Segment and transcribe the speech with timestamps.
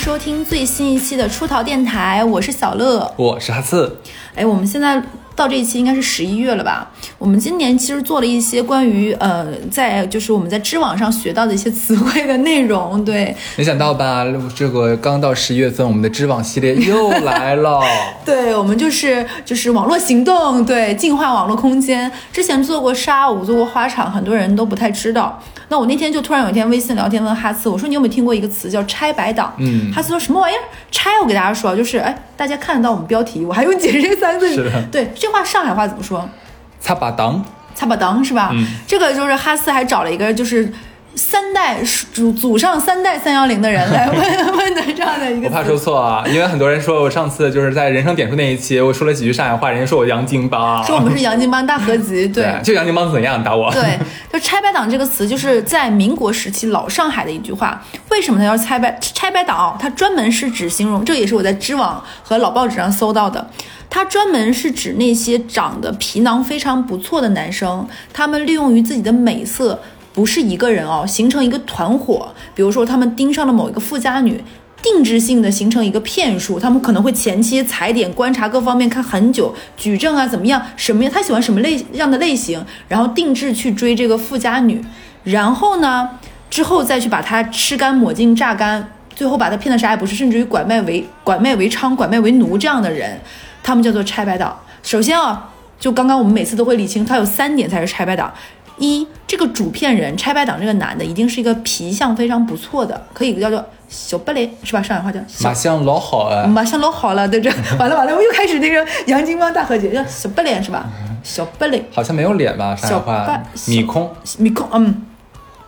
[0.00, 4.00] 收听最新一期的出逃电台，我是小乐，我是哈次。
[4.34, 5.00] 哎，我们现在
[5.36, 6.90] 到这一期应该是十一月了吧？
[7.20, 13.04] 我们今年其实做了一些关于呃，在就是我们在知网上学到的一些词汇的内容。
[13.04, 14.24] 对，没想到吧？
[14.56, 17.82] 这个刚到十一月份，我们的知网系列又来了。
[18.24, 22.10] 对，我们就是就是网络行动，对，净化网络空间。
[22.32, 25.38] 之前做过沙舞，做过花场，很多人都不太知道。
[25.68, 29.52] 那我那天就突然有一天微信聊天问哈斯，我说你有没有听过一个词叫拆白党？
[29.58, 30.62] 嗯，哈斯说什么玩意儿？
[30.90, 31.10] 拆？
[31.20, 34.54] 我给大家说，就是哎，大家看得到我们标题，我还用解释这三个字。
[34.54, 34.82] 是的。
[34.90, 36.26] 对，这话上海话怎么说？
[36.80, 37.40] 擦把裆。
[37.74, 38.50] 擦把裆是吧？
[38.52, 38.66] 嗯。
[38.86, 40.72] 这个就是哈斯还找了一个就是。
[41.16, 41.76] 三代
[42.12, 53.72] 祖祖上三代三幺零的人来 问问的这样的一个，我怕说错啊，因为很多人说我上次就是在人生点数那一期，我说了几句上海话，人家说我洋泾浜，说我们是洋泾浜大合集， 对，就洋泾浜怎样打我？
[53.72, 53.98] 对，
[54.32, 57.82] 就拆白党这个词，就是在民国时期老上海的一句话。
[58.10, 59.76] 为什么它叫拆白拆白党？
[59.80, 63.50] 它专门是指形容，这也是我在知网和老报纸上搜到的，
[63.88, 69.80] 它专门是指那些长得皮囊非常不错的男生，他们利用于自己的美色。
[70.12, 72.32] 不是一个人哦，形成一个团伙。
[72.54, 74.42] 比如说，他们盯上了某一个富家女，
[74.82, 76.58] 定制性的形成一个骗术。
[76.58, 80.60] 他们可能会前期踩点、观察各方面，看很久，举证啊，怎么样？
[80.76, 81.12] 什么样？
[81.12, 82.64] 他喜欢什么类样的类型？
[82.88, 84.82] 然后定制去追这个富家女，
[85.22, 86.08] 然后呢，
[86.50, 93.20] 之后再去把她吃干抹净、榨干，最后把她骗的啥也不是，甚至于拐卖为拐卖为娼、拐卖为奴这样的人，
[93.62, 94.58] 他们叫做拆白党。
[94.82, 98.32] 首先啊，就刚刚我们每次都会理清，他有三点才是拆白党。
[98.80, 104.82] 一，这个主片人拆白党这个男的一定是一个皮相非常不错的，可以叫做小白脸是吧？
[104.82, 110.88] 上海话叫马相老好啊，马相老好了，对这完了完了，我又开始那个杨金光大和解，叫小白脸是吧？
[111.22, 112.74] 小白脸好像没有脸吧？
[112.74, 115.02] 上海话米空米空嗯。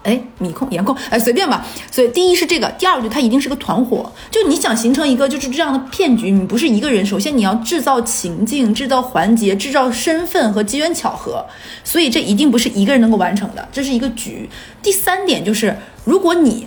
[0.03, 1.67] 哎，米控、颜控，哎，随便吧。
[1.91, 4.11] 所以第一是这个，第二个就它一定是个团伙。
[4.31, 11.45] 就你想形成一个就是这样的骗局，你不是一个人，首先你要制造情境、制造环节、制造身份和机缘巧合。
[11.85, 14.49] 所以这一定不是一个人能够完成的，这是一个局。
[14.83, 16.67] 第三点就是，如果你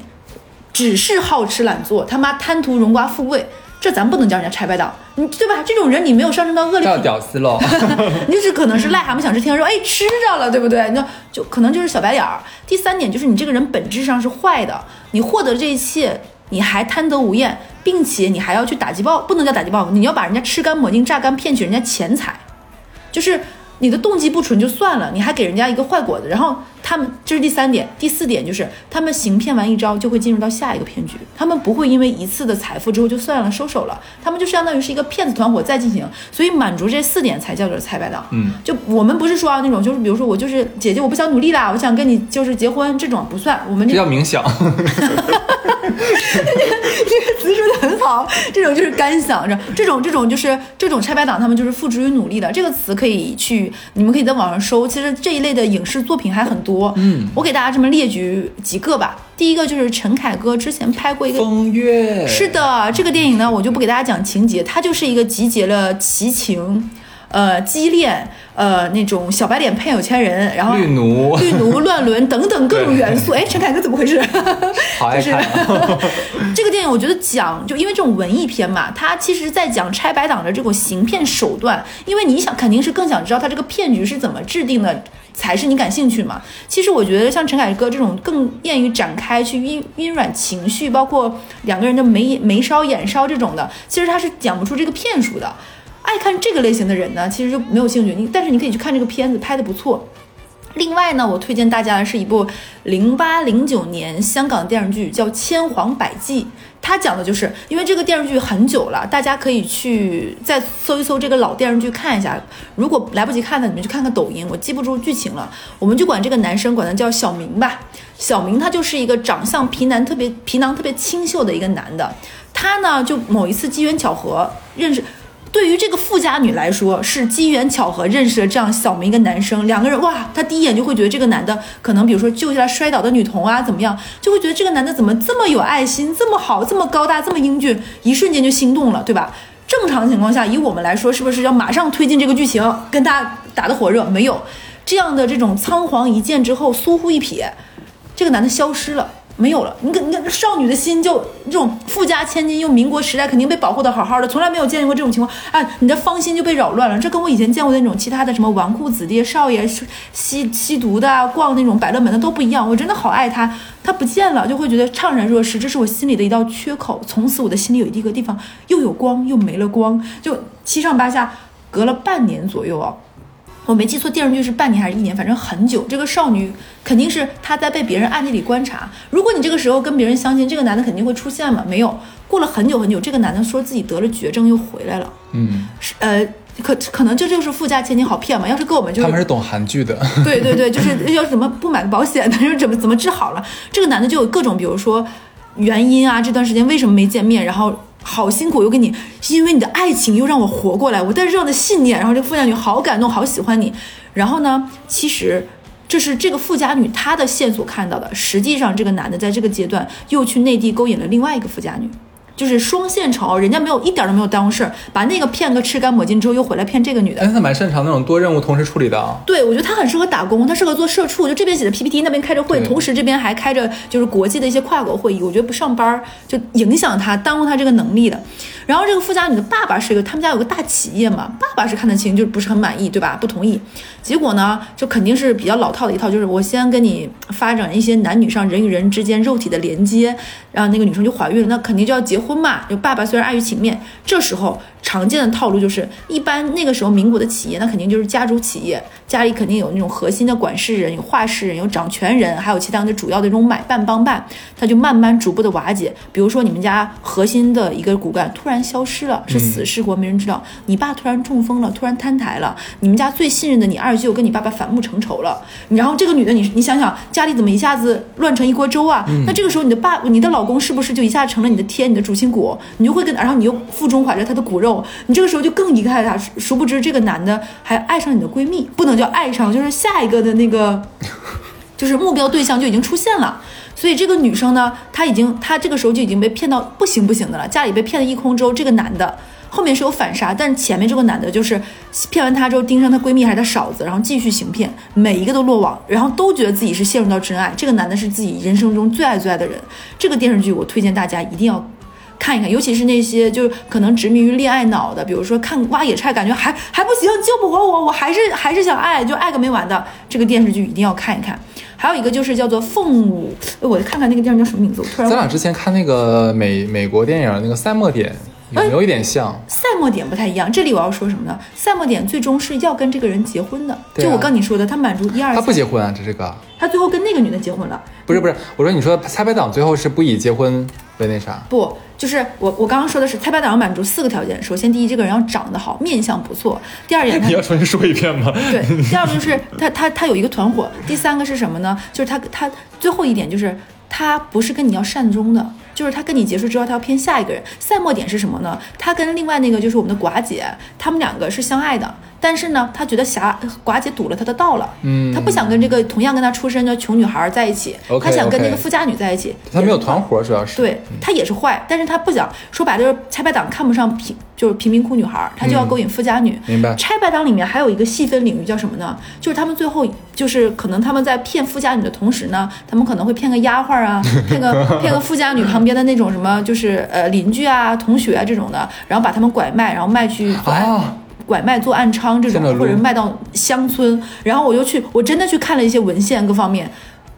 [0.71, 3.47] 只是好吃懒做，他妈贪图荣华富贵。
[3.85, 5.61] 这咱不能叫人家拆白党，你对吧？
[5.63, 7.59] 这种人你没有上升到恶劣，叫屌丝喽。
[8.27, 10.89] 你就是可能是癞蛤蟆想吃天鹅肉，哎，吃着了，对不对？
[10.89, 12.39] 那就可能就是小白脸儿。
[12.65, 16.19] 第三点就是你这个人本质上是坏的，你获得这一切，
[16.49, 22.35] 你还贪得无厌，并且你还要去打击报，不能叫打击报复，你要把人家吃干抹净、榨干，骗取人家钱财，
[23.11, 23.39] 就是。
[23.79, 26.55] 你的动机不纯就算了，你还给人家一个坏果子，然后
[26.87, 38.23] 他们这是第三点，第四点就是他们行骗完一招就会进入到下一个骗局，他们不会因为一次的财富之后就算了收手了，他们就相当于是一个骗子团伙在进行，所以满足这四点才叫做拆白党。
[38.29, 44.43] 嗯，就我们不是说啊那种，就是比如说我就是姐姐，我不想努力啦，我想跟你就是结婚这种不算，我们这叫冥想。
[45.85, 46.75] 这 个
[47.07, 52.51] 这个词说的很好，这种就是干想着，这种这种就是这种拆白党，他们就是付之于努力的。
[52.51, 54.87] 这个词可以去，你们可以在网上搜。
[54.87, 59.17] 其实这一类的影视作品还很多，嗯，我给大家这么列举几个吧。
[59.37, 66.89] 第一个就是陈凯歌之前拍过一个《风月》，是的，这个电影呢，我就不给大家讲情节，它就是一个集结了奇情。
[67.29, 73.33] 呃，畸恋，呃，那种小白脸骗有钱人，然后绿奴、 绿奴乱伦等等各种元素。
[73.33, 74.21] 哎，陈凯歌怎么回事？
[74.97, 75.43] 好爱看。
[76.55, 81.83] 这个电影我觉得讲，就因为这种文艺片嘛，它其实在讲拆白党的这种行骗手段。
[82.05, 85.03] 因为你想，肯定是更想知道他这个骗局是怎么制定的，
[85.33, 86.41] 才是你感兴趣嘛。
[86.67, 95.53] 其实我觉得像陈凯歌这种更便于展开去晕晕软情绪，包括两个人的眉眉梢眼梢这种的，其实他是讲不出这个骗术的。
[96.05, 98.13] 爱看这个类型的人呢，其实就没有兴趣。
[98.15, 100.07] 你但是你可以去看这个片子，拍的不错。
[100.75, 102.45] 另外呢，我推荐大家的是一部
[102.83, 106.43] 零八零九年香港电视剧，叫《千谎百计》。
[106.81, 112.39] 它讲的就是因为这个电视剧很久了，大家可以去再搜一搜这个老电视剧看一下。
[112.75, 114.45] 如果来不及看的，你们去看看抖音。
[114.49, 117.79] 我记不住剧情了，我们就管这个男生管他叫小明吧。
[118.17, 122.13] 小明他就是一个长相皮囊特别皮囊特别清秀的一个男的。
[122.53, 125.01] 他呢，就某一次机缘巧合认识。
[125.55, 139.33] 对于这个富家女来说，是机缘巧合认识了这样小明一个男生，两个人哇，她第一眼就会觉得这个男的可能，比如说救下来摔倒的女童啊，怎么样，就会觉得这个男的怎么这么有爱心，这么好，这么高大，这么英俊，一瞬间就心动了，对吧？
[139.65, 142.61] 正常情况下，以我们来说，是不是要马上推进这个剧情，
[142.91, 144.03] 跟他打的火热？
[144.03, 144.41] 没有
[144.85, 147.49] 这样的这种仓皇一见之后，疏忽一瞥，
[148.13, 149.09] 这个男的消失了。
[149.37, 149.75] 没有了。
[149.81, 155.77] 你看，你看，少女的心就这种富家千金，又民国时代肯定被保护的好好的，从来没有见过这种情况哎！
[155.79, 156.97] 你的芳心就被扰乱了。
[156.97, 159.67] 这跟我以前见过的那种其他的什么纨绔子弟少爷
[160.13, 162.67] 吸吸毒的、逛那种百乐门的都不一样。
[162.69, 163.53] 我真的好爱他，
[163.83, 167.01] 他不见了就会觉得怅然若失，这是我心里的一道缺口。
[167.05, 171.33] 从此我的心里有一个地方又有光又没了光，就七上八下，
[171.69, 172.95] 隔了半年左右啊。
[173.65, 175.85] 我没记错，电视剧是半年还是一年，反正很久。
[175.89, 176.51] 这个少女
[176.83, 178.89] 肯定是她在被别人暗地里观察。
[179.09, 181.65] 如果你这个时候跟别人相亲，这个男的肯定会出现嘛？
[181.67, 181.97] 没有，
[182.27, 185.13] 过了很久很久，这个男的说自己得了绝症又回来了。
[185.31, 186.23] 嗯，是呃，
[186.61, 188.47] 可可能这就是富家千金好骗嘛？
[188.47, 193.43] 要是跟我们就是他们是懂韩剧的，对对对，就是要怎么不买个保险的，又 怎么怎么治好了？
[193.71, 195.05] 这个男的就有各种，比如说
[195.55, 197.77] 原因啊，这段时间为什么没见面，然后。
[198.07, 198.93] 好辛苦，又给你，
[199.29, 203.73] 因为你的爱情又让我活过来，我带着这样的信念，然后这个富家女好感动，好喜欢你。
[204.13, 205.47] 然后呢，其实
[205.87, 211.89] 这是这个富家女她的线索看到的，实际上这个男的在这个阶段又去内地勾引了另外一个富家女。
[212.35, 217.21] 就是双线程，人家没有一点都没有耽误事儿，把那个骗个吃干抹净之后，又回来骗这个女的。
[217.21, 218.99] 哎，他蛮擅长那种多任务同时处理的。
[218.99, 225.21] 啊对，我觉得他很适合打工，他适合做社畜，就这边写的 PPT，那边开着会，同时这边还开着就是国际的一些跨国会议。
[225.21, 228.21] 我觉得不上班就影响他，耽误他这个能力的。
[228.65, 233.17] 然后这个富家女的爸爸是一个，他们家有个大企业嘛，爸爸是看得清，就不是很满意，对吧？
[233.19, 233.59] 不同意。
[234.05, 240.15] 结果呢，就肯定是比较老套的一套，就是我先跟你发展一些男女上人与人之间肉体的连接，
[240.51, 242.61] 然后那个女生就怀孕了，那肯定就要结婚嘛。
[242.69, 244.61] 就爸爸虽然碍于情面，这时候。
[244.85, 254.23] 常见的套路就是，一般那个时候民国的企业，那肯定就是家族企业，家里肯定有那种核心的管事人、有话事人、有掌权人，还有其他的主要的这种买办帮办，
[254.55, 255.91] 他就慢慢逐步的瓦解。
[256.11, 260.41] 比如说你们家核心的一个骨干突然消失了，是死是活没人知道。
[260.67, 262.55] 你爸突然中风了，突然摊台了。
[262.81, 265.41] 你们家最信任的你二舅跟你爸爸反目成仇了。
[265.69, 269.03] 然后这个女的，你你想想，家里怎么一下子乱成一锅粥啊？
[269.25, 272.55] 那这个时候你的爸、你的老公是不是就一下成了你的天、你的主心骨？
[272.77, 274.74] 你就会跟，然后你又腹中怀着他的骨肉。
[275.07, 280.81] 你这个时候就更依赖他，殊不知这个男的还爱上你的闺蜜，不能叫爱上，就是下一个的那个，
[281.77, 283.41] 就是目标对象就已经出现了。
[283.75, 289.17] 所以这个女生呢，她已经，她这个时候就已经被骗到不行不行的了，家里被骗了一空之后，这个男的
[289.49, 291.61] 后面是有反杀，但前面这个男的就是
[292.09, 297.53] 骗完她之后盯上她闺蜜还是她嫂子，然后继续行骗，每一个都落网，然后都觉得自己是陷入到真爱。
[297.57, 299.59] 这个男的是自己人生中最爱最爱的人。
[299.99, 301.69] 这个电视剧我推荐大家一定要。
[302.17, 309.85] 看一看，尤其是那些就是可能执迷于恋爱脑的，比如说看挖野菜，感觉还还不行，救不活我，我还是还是想爱，就爱个没完的。
[310.07, 311.39] 这个电视剧一定要看一看。
[311.77, 313.33] 还有一个就是叫做《凤舞》，
[313.67, 314.81] 我看看那个电影叫什么名字？
[314.81, 315.11] 我突然。
[315.11, 318.09] 咱俩之前看那个美美国电影那个《赛末点》，
[318.51, 319.33] 有没有一点像？
[319.51, 320.51] 《赛末点》不太一样。
[320.51, 321.37] 这里我要说什么呢？
[321.59, 323.77] 《赛末点》最终是要跟这个人结婚的。
[323.95, 325.33] 就我刚你说的，他满足一二。
[325.33, 326.35] 他不结婚啊，这是个。
[326.57, 327.81] 他最后跟那个女的结婚了。
[328.05, 330.65] 不是不是，我说你说猜白党最后是不以结婚
[330.99, 331.41] 为那啥？
[331.49, 331.75] 不。
[331.97, 334.41] 就是我，我刚刚说的是，猜白党要满足四个条件。
[334.43, 336.61] 首先，第一，这个人要长得好，面相不错。
[336.89, 338.33] 第二点， 你要重新说一遍吗？
[338.51, 338.61] 对。
[338.89, 340.69] 第二个就是他，他，他有一个团伙。
[340.85, 341.77] 第三个是什么呢？
[341.93, 343.57] 就是他，他最后一点就是
[343.89, 347.43] 他不是跟你要善终的，就是他跟你结束之后，他要骗下一个人。
[347.59, 348.59] 赛末点是什么呢？
[348.79, 350.43] 他跟另外那个就是我们的寡姐，
[350.79, 351.93] 他们两个是相爱的。
[352.17, 359.35] 但是呢，他觉得霞寡姐堵了他的道了，嗯，他不想跟这个同样跟他出身的穷女孩在一起，他想跟那个富家女在一起。
[359.51, 366.39] 他没有团伙，主要是对他也是坏，但是他不想说白了就是拆白党看不上贫就是贫民窟女孩，她就要勾引富家女。
[366.45, 366.75] 明白。
[366.75, 368.97] 拆白党里面还有一个细分领域叫什么呢？
[369.21, 380.95] 就是他们最后就是可能他们在骗富家女的同时呢，他们可能会骗个丫鬟啊， 骗个骗个富家女旁边的那种什么就是呃邻居啊、同学啊这种的，然后把他们拐卖，然后卖去啊。
[381.25, 386.69] 拐卖做暗娼这种，或者卖到乡村，然后我就去，我真的去看了一些文献各方面，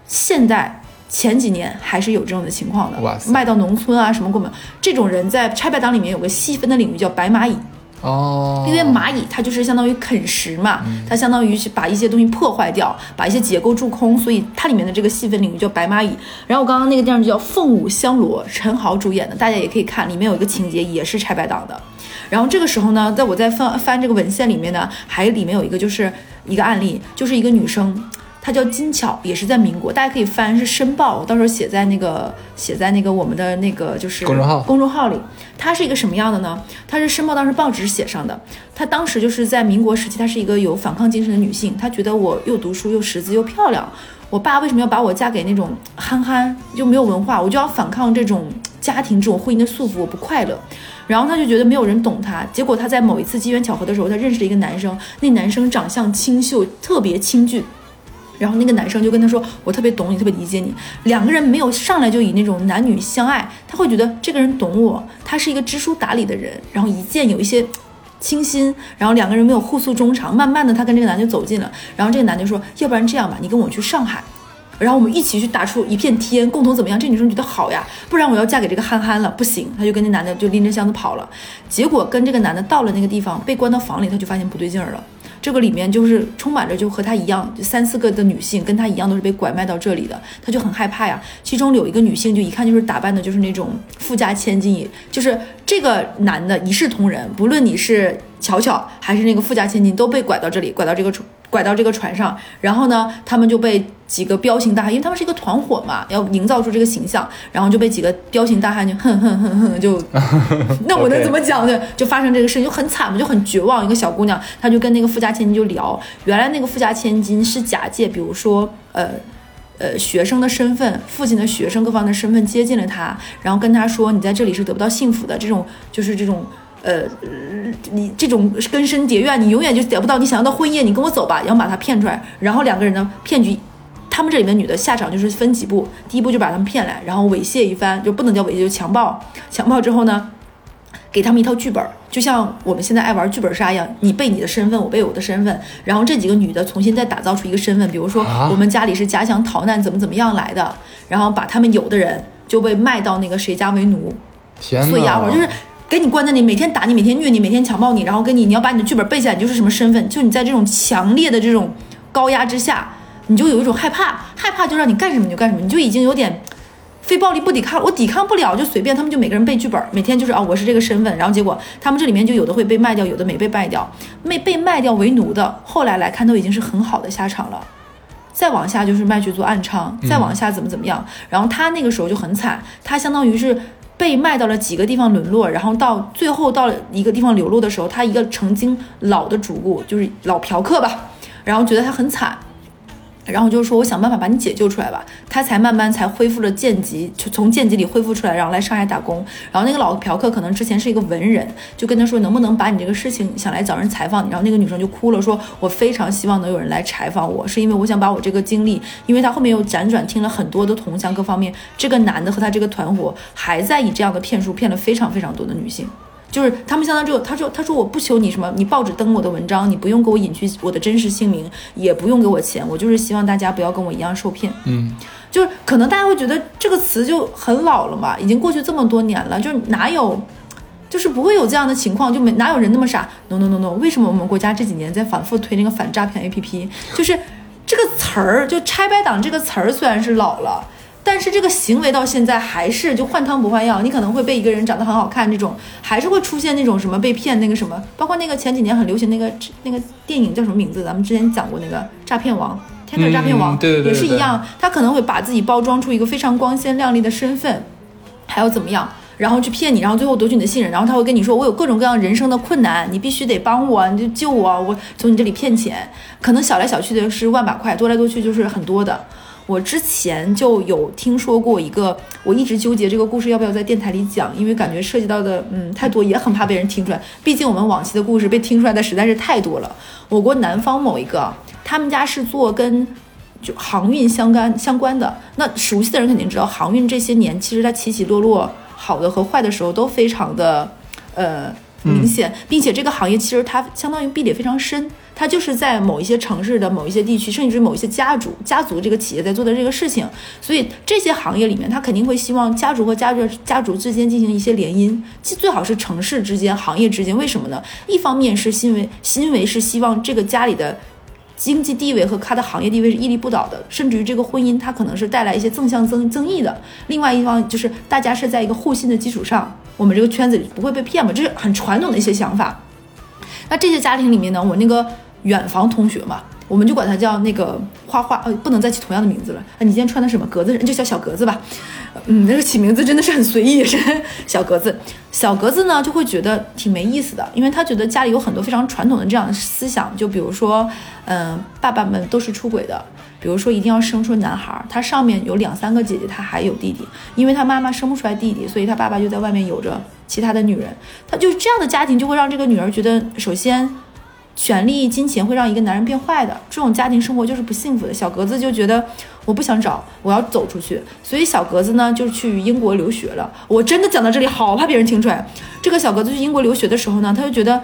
[0.06, 7.56] 现在前几年还是有这种的情况的，卖到农村啊什么过门，这种人在拆白党里面有个细分的领域叫白蚂蚁。
[8.02, 16.16] 哦，因为蚂蚁它就是相当于啃食嘛，它相当于是把一些东西破坏掉，把一些结构蛀空，所以它里面的这个细分领域叫白蚂蚁。
[16.46, 21.82] 然后我刚刚那个电视剧叫《凤舞香罗》，陈豪主演的，大家也可以看，里面有一个情节也是拆白党的。
[22.30, 26.12] 然后这个时候呢，在我在翻翻这个文献里面呢，还里面有一个就是
[26.46, 28.00] 一个案例，就是一个女生，
[28.48, 34.62] 她叫金巧，也是在民国，大家可以翻是申报，我到时候写在那个写在那个我们的那个就是公众号。
[34.62, 35.20] 公众号里。
[35.58, 36.63] 它是一个什么样的呢？
[36.88, 38.39] 它是申报当时报纸写上的，
[38.74, 43.92] 她当时就是在民国时期，她是一个有反抗精神的女性，她觉得我又读书又识字又漂亮，
[44.30, 48.46] 我爸为什么要把我嫁给那种憨憨又没有文化，我就要反抗这种
[48.80, 50.58] 家庭这种婚姻的束缚，我不快乐。
[51.06, 57.63] 然后她就觉得没有人懂她，结果她在某一次机缘巧合的时候，她认识了一个男生，那男生长相清秀，特别清俊，
[58.38, 60.74] 然后那个男生就跟他说：“我特别懂你，特别理解你。”
[61.06, 67.65] 两个人没有上来就以那种男女相爱，他会觉得这个人懂我，他是一个知书达理的人，然后一见有一些
[68.20, 70.36] 倾心，然后两个人没有互诉衷肠。
[70.36, 74.24] 慢慢的，他跟这个男的走近了，然后这个男的说：“要不然这样吧，你跟我去上海，
[74.79, 81.27] 然后我们一起去打出一片天，共同怎么样？”这女生觉得好呀，不然我要嫁给这个憨憨了，不行，他就跟那男的就拎着箱子跑了。
[81.70, 85.03] 结果跟这个男的到了那个地方，被关到房里，他就发现不对劲儿了。
[85.48, 91.24] 这个里面就是充满着就和她一样三四个的女性，跟她一样都是被拐卖到这里的，她就很害怕呀。
[91.42, 101.10] 其中有一个女性就一看就是打扮的就是那种富家千金，就是这个男的一视同仁，不论你是巧巧还是那个富家千金，都被拐到这里，拐到这个，
[101.50, 102.38] 拐到这个船上。
[102.62, 110.01] 然后呢，他们就被几个彪形大汉，因为他们是一个团伙嘛，要营造出这个形象，然后就被几个彪形大汉就哼哼哼哼就，
[110.88, 111.80] 那我能怎么讲呢？
[111.96, 113.84] 就发生这个事情就很惨嘛，就很绝望。
[113.84, 119.10] 一个小姑娘，她就跟那个富家千金就聊，原来那个富家千金是假借，比如说呃
[119.77, 126.46] 呃学生的身份，父亲的学生各方的身份接近了她，然后跟她说你在这里是得不到幸福的，这种就是这种。
[126.88, 127.03] 呃，
[127.91, 130.84] 你这种根深结怨，你永远就得不到你想要的婚姻。
[130.84, 133.60] 你跟我走吧，然后把他骗出来，然后两个人呢骗局，
[134.10, 139.22] 他们这里面女的下场就是分几步，第一步就把他们骗来，然后猥亵一番，就不能叫猥亵，就强暴。
[139.51, 140.29] 强暴之后呢，
[141.12, 150.74] 给他们一套剧本，就像我们现在爱玩剧本杀一样，你背你的身份，我背我的身份，然后这几个女的重新再打造出一个身份，比如说我们家里是假想逃难，怎么怎么样来的，
[151.10, 154.13] 然后把他们有的人就被卖到那个谁家为奴，
[154.89, 155.50] 做丫鬟，就是。
[155.89, 160.10] 给你关在那里，每天打你，每天虐你，每天强暴你，然后跟你，你要把你的剧本背下来，你就是什么身份？
[160.10, 161.74] 就你在这种强烈的这种
[162.12, 162.89] 高压之下，
[163.27, 166.41] 你就有一种害怕， 害怕就让你干什么你就干什么，你就已经有点
[167.01, 168.94] 非暴力不抵抗，我抵抗不了就随便。
[168.94, 173.89] 他们就每个人背剧本，每天就是啊，我是这个身份，然后结果他们这里面就有的会被卖掉，有的没被卖掉，
[174.24, 177.65] 没被卖掉为奴的，后来来看都已经是很好的下场了。
[178.34, 183.58] 再往下就是卖去做暗娼，再往下怎么怎么样，然后他那个时候就很惨，他相当于是。
[183.98, 191.10] 被卖到了几个地方沦落，然后到最后到了一个地方流落的时候，他一个曾经老的主顾就是老嫖客吧，
[191.44, 192.38] 然后觉得他很惨。
[193.31, 199.17] 然后就是说，我想办法把你解救出来吧，他才慢慢才恢复了贱籍，就从贱籍里恢复出来，然后来上海打工。
[199.51, 204.29] 然后那个老嫖客可能之前是一个文人，就跟他说，能不能把你这个事情想来找人采访你。
[204.29, 215.88] 然后那个女生就哭了，说我非常希望能有人来采访我，是因为我想把我这个经历，因为他后面又辗转听了很多的同乡各方面，这个男的和他这个团伙还在以这样的骗术骗了非常非常多的女性。
[216.29, 224.51] 就是他们相当于，他说，他说我不求你什么，你报纸登我的文章，你不用给我隐去我的真实姓名，也不用给我钱，我就是希望大家不要跟我一样受骗。
[224.65, 224.93] 嗯，
[225.31, 230.22] 就是可能大家会觉得这个词就很老了嘛，已经过去这么多年了，就是哪有，
[230.89, 233.07] 就是不会有这样的情况，就没哪有人那么傻。
[233.29, 236.67] No no no no，为什么我们国家这几年在反复推那个反诈骗 APP？
[236.93, 237.17] 就是
[237.65, 240.63] 这个词儿，就拆白党这个词儿虽然是老了。
[241.10, 249.32] 但是这个行为到现在还是就换汤不换药，你可能会被一个人长得很好看这种，还是会出现那种什么被骗那个什么，包括那个前几年很流行那个
[249.64, 250.84] 那个电影叫什么名字？
[250.84, 257.64] 咱们之前讲过那个诈骗王，天才诈骗王，对对对，也是一样，他可能会把自己包装出一个非常光鲜亮丽的身份，
[258.26, 265.90] 还要怎么样，然后去骗你，然后最后夺取你的信任，然后他会跟你说我有各种各样人生的困难，你必须得帮我，你就救我，我从你这里骗钱，
[266.22, 269.06] 可能小来小去的是万把块，多来多去就是很多的。
[269.48, 277.01] 我之前就有听说过一个，我一直纠结这个故事要不要在电台里讲，因为感觉涉及到的嗯太多，也很怕被人听出来。
[277.24, 279.75] 毕竟我们往期的故事被听出来的实在是太多了。
[280.10, 282.86] 我国南方某一个，他们家是做跟
[283.42, 290.70] 就航运相干相关的，那熟悉的人肯定知道，航运这些年其实它起起落落，好的和坏的时候都非常的
[291.16, 291.56] 呃
[291.88, 294.89] 明显，并且这个行业其实它相当于壁垒非常深。
[295.20, 300.08] 它就是在某一些城市的某一些地区，甚至于某一些家族、家族这个企业在做的这个事情，
[300.39, 307.17] 所以这些行业里面，他肯定会希望家族和家族、家族之间进行一些联姻，最最好是城市之间、行业之间。
[307.17, 307.60] 为什么呢？
[307.88, 310.77] 一方面是因为，因为是希望这个家里的
[311.38, 316.60] 经济地位和他的行业地位是屹立不倒的，甚至于这个婚姻它可能是带来一些正向增增益的。
[316.88, 322.60] 另外一方就是大家是在一个互信的基础上，我们这个圈子里不会被骗嘛，这是很传统的一些想法。
[323.48, 324.86] 那这些家庭里面呢，我那个。
[325.24, 329.39] 远房同学嘛，我们就管他叫那个花花，呃，不能再起同样的名字了。
[329.39, 330.58] 啊，你今天穿的什么格子？
[330.60, 331.39] 就叫小格子吧。
[332.06, 333.77] 嗯，那个起名字真的是很随意，是
[334.27, 334.77] 小格子。
[335.12, 340.70] 小格子呢，就会觉得挺没意思的，因为他觉得家里有很多非常传统的这样的思想，就比如说，
[341.06, 342.86] 嗯，爸爸们都是出轨的，
[343.20, 350.70] 比如说一定要生出男孩，他上面有两三个姐姐，他还有弟弟，因为他妈妈生不出来弟弟，所以他爸爸就在外面有着其他的女人。
[351.08, 353.68] 他就这样的家庭，就会让这个女儿觉得，首先。
[354.38, 357.94] 权力、金钱会让一个男人变坏的，这种家庭生活就是不幸福的。
[357.94, 358.82] 小格子就觉得
[359.25, 363.29] 我不想找，我要走出去，所以小格子呢就去英国留学了。
[363.48, 365.27] 我真的讲到这里，好怕别人听出来。
[365.62, 367.60] 这个小格子去英国留学的时候呢，他就觉得，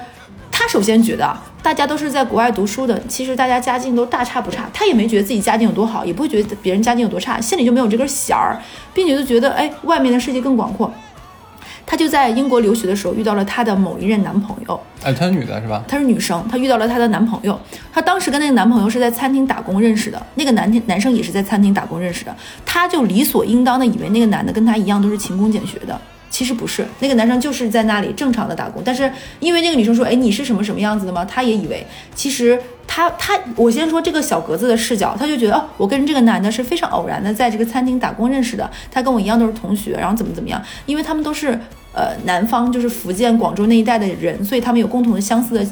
[0.51, 8.59] 他首先觉得，大家都是在国外读书的，其实大家家境都大差不差，他也没觉得自己家境有多好，也不会觉得别人家境有多差，心里就没有这根弦儿，
[8.95, 10.91] 并且就觉得哎，外面的世界更广阔。
[11.85, 15.83] 他就在英国留学的时候遇到了她的某一任男朋友，哎，她是女的是吧？
[15.87, 17.59] 她是女生，她遇到了她的男朋友。
[17.91, 22.35] 她当时跟那个男朋友是在餐厅打工认识的，那个男男生也是在餐厅打工认识的。
[22.65, 25.99] 她就理所应当的以为那个男的跟她一样都是勤工俭学的，
[26.33, 28.81] 其实不是，那个男生就是在那里正常的打工。
[28.83, 29.09] 但是
[29.39, 31.23] 因为那个女生说，哎，你是什么什么样子的吗？
[31.23, 31.85] 他也以为，
[32.15, 41.59] 其实他他，我先说这个小格子的视角，他就觉得，哦，我跟这个男的是非常偶然的在这个餐厅打工认识的，他跟我一样都是同学，然后怎么怎么样，因为他们都是。
[41.95, 45.63] 呃，南方就是福建、广州那一带的人，所以他们有共同的相似的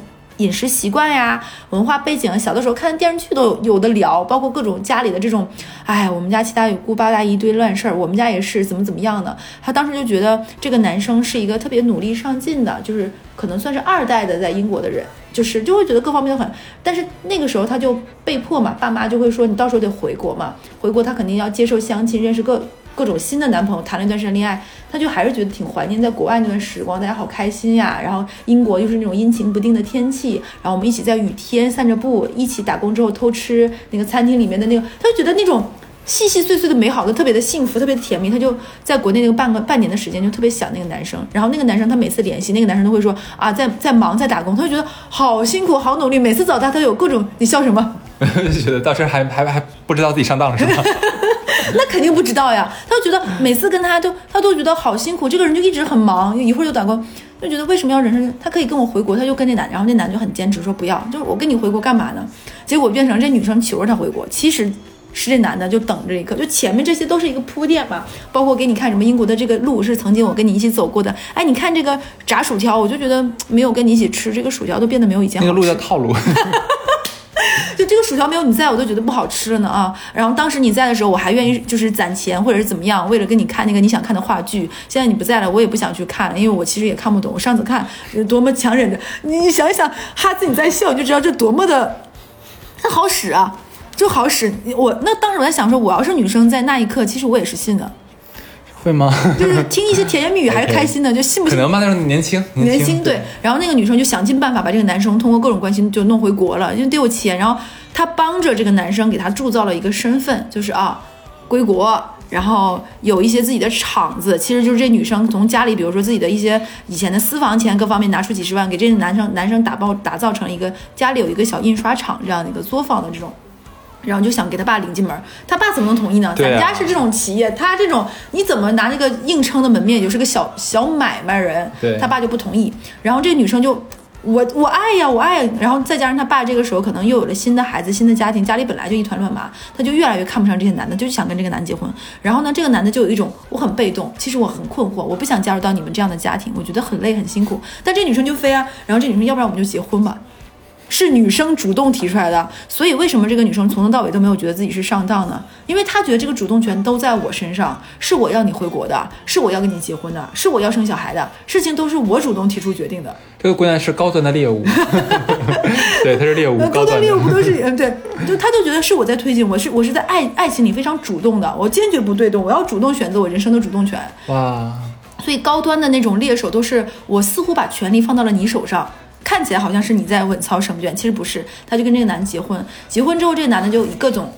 [0.42, 2.38] 饮食习惯呀、文化背景。
[2.40, 5.48] 小的时候看电视剧都有的聊，包括各种家里的这种，
[5.86, 9.36] 哎，我们家七大姑八大姨一堆乱事儿，我们家也是怎么怎么样的。
[9.62, 16.52] 他当时就觉得这个男生是一个特别努力上进的，就是可能算是二代的在英国的人，就是就会觉得各方面都很。
[16.82, 22.62] 但是那个时候他就被迫嘛，爸妈就会说你到时候得回国嘛，回国他肯定要接受相亲，认识各。
[22.96, 28.00] 各种新的男朋友谈了一段时间恋爱，他就还是觉得挺怀念在国外那段时光，大家好开心呀。
[28.04, 35.64] 然后英国又是那种阴晴不定的天气，然后我们一起在雨天散着步，一起打工之后偷吃那个餐厅里面的那个，他就觉得那种
[36.06, 38.30] 细细碎碎的美好都特别的幸福，特别的甜蜜。
[38.30, 47.96] 他就在国内那个半个半年的时间就特别想那个男生，然后那个男生他每次联系那个男生都会说啊在在忙在打工，他就觉得好辛苦好努力，每次找他他有各种你笑什么？
[48.20, 50.84] 就觉得到时还还还不知道自己上当了是吗？
[51.74, 55.30] 那肯定不知道呀，他就觉得每次跟他都，他都觉得好辛苦。
[55.30, 57.06] 这个人就一直很忙，一会儿就打工，
[57.42, 58.34] 就觉得为什么要忍受？
[58.42, 62.28] 他可以跟我回国，他就跟那男，然后那男就很坚持说不要，就是我跟你回国干嘛呢？
[62.66, 64.72] 结果变成这女生求着他回国，其实
[65.14, 71.14] 是这男的就等着一刻，就前面这些都是一个铺垫嘛，包括给你看什么英国的这个路是曾经我跟你一起走过的。
[71.34, 76.14] 哎，你看这个炸薯条，我就觉得没有跟你一起吃这个薯条都变得没有以前那个路叫套路。
[77.82, 79.92] 就这个薯条没有你在，我都觉得不好吃了呢啊！
[80.14, 84.70] 然后当时你在的时候，我还愿意就是攒钱或者是怎么样，为了跟你看那个你想看的话剧。
[84.88, 87.32] 现在你不在了，我也不想去看，因为我其实也看不懂。
[87.34, 87.84] 我上次看
[88.28, 92.04] 多么强忍着，你想一想，哈子你在笑，你就知道这多么的，
[92.80, 93.52] 它好使啊，
[93.96, 94.54] 就好使。
[94.78, 97.92] 我那当时我在想说，我要是女生，在那一刻，其实我也是信的。
[98.84, 99.14] 会吗？
[99.40, 101.56] 就是听一些甜言蜜语还是 开心的，就信不信？
[101.58, 103.22] 可能吧，那时候年轻，年轻对。
[103.42, 107.38] 然后那个女生就想尽办法把这个男生通过各种关系就弄回国了，因为得有钱。
[107.38, 107.60] 然后
[107.94, 111.00] 她帮着这个男生给他铸造了一个身份，就是啊，
[111.48, 114.38] 归国，然后有一些自己的厂子。
[114.38, 123.32] 其实就是这女生从家里，比如说自己的一些以前的私房钱各方面拿出几十万，给这个男生男生打包打造成一个家里有一个小印刷厂这样的一个作坊的这种。
[124.04, 126.34] 然后就想给他爸领进门，他爸怎么能同意呢？
[126.38, 132.74] 咱家是这种企业，他这种你怎么拿那个硬撑的门面，也就是个小小买卖人，他爸就不同意。
[133.02, 133.86] 然后这女生就
[134.24, 135.44] 我我爱呀，我爱。
[135.60, 141.88] 然后再加上他爸这个时候可能又有了新的孩子、新的家庭，家里本来就一团乱麻，他就越来越看不上这些男的，就想跟这个男结婚。
[142.22, 147.60] 然后呢，这个男的就有一种我很被动，其实我很困惑，我不想加入到你们这样的家庭，我觉得很累很辛苦。
[147.84, 150.18] 但这女生就飞啊，然后这女生要不然我们就结婚吧。
[150.92, 155.42] 是女生主动提出来的，所以为什么这个女生从头到尾都没有觉得自己是上当呢？
[155.66, 163.16] 因为她觉得这个主动权都在我身上，是我要你回国的，是我要跟你结婚的，是我要生小孩的事情都是我主动提出决定的。
[163.42, 164.64] 这个姑娘是高端的猎物，
[166.04, 167.90] 对，她是猎物，高端猎物不都是嗯对，
[168.28, 173.98] 就她就觉得是我在推进，我是我是在爱爱情里非常主动的，我坚决不对动，我要主动选择我人生的主动权。
[174.28, 174.74] 哇，
[175.24, 178.92] 所以高端的那种猎手都是我似乎把权力放到了你手上。
[179.24, 181.46] 看起来好像是你在稳操胜券，其实不是。
[181.68, 184.32] 他就跟这个男的结婚，结婚之后，这个男的就以各种。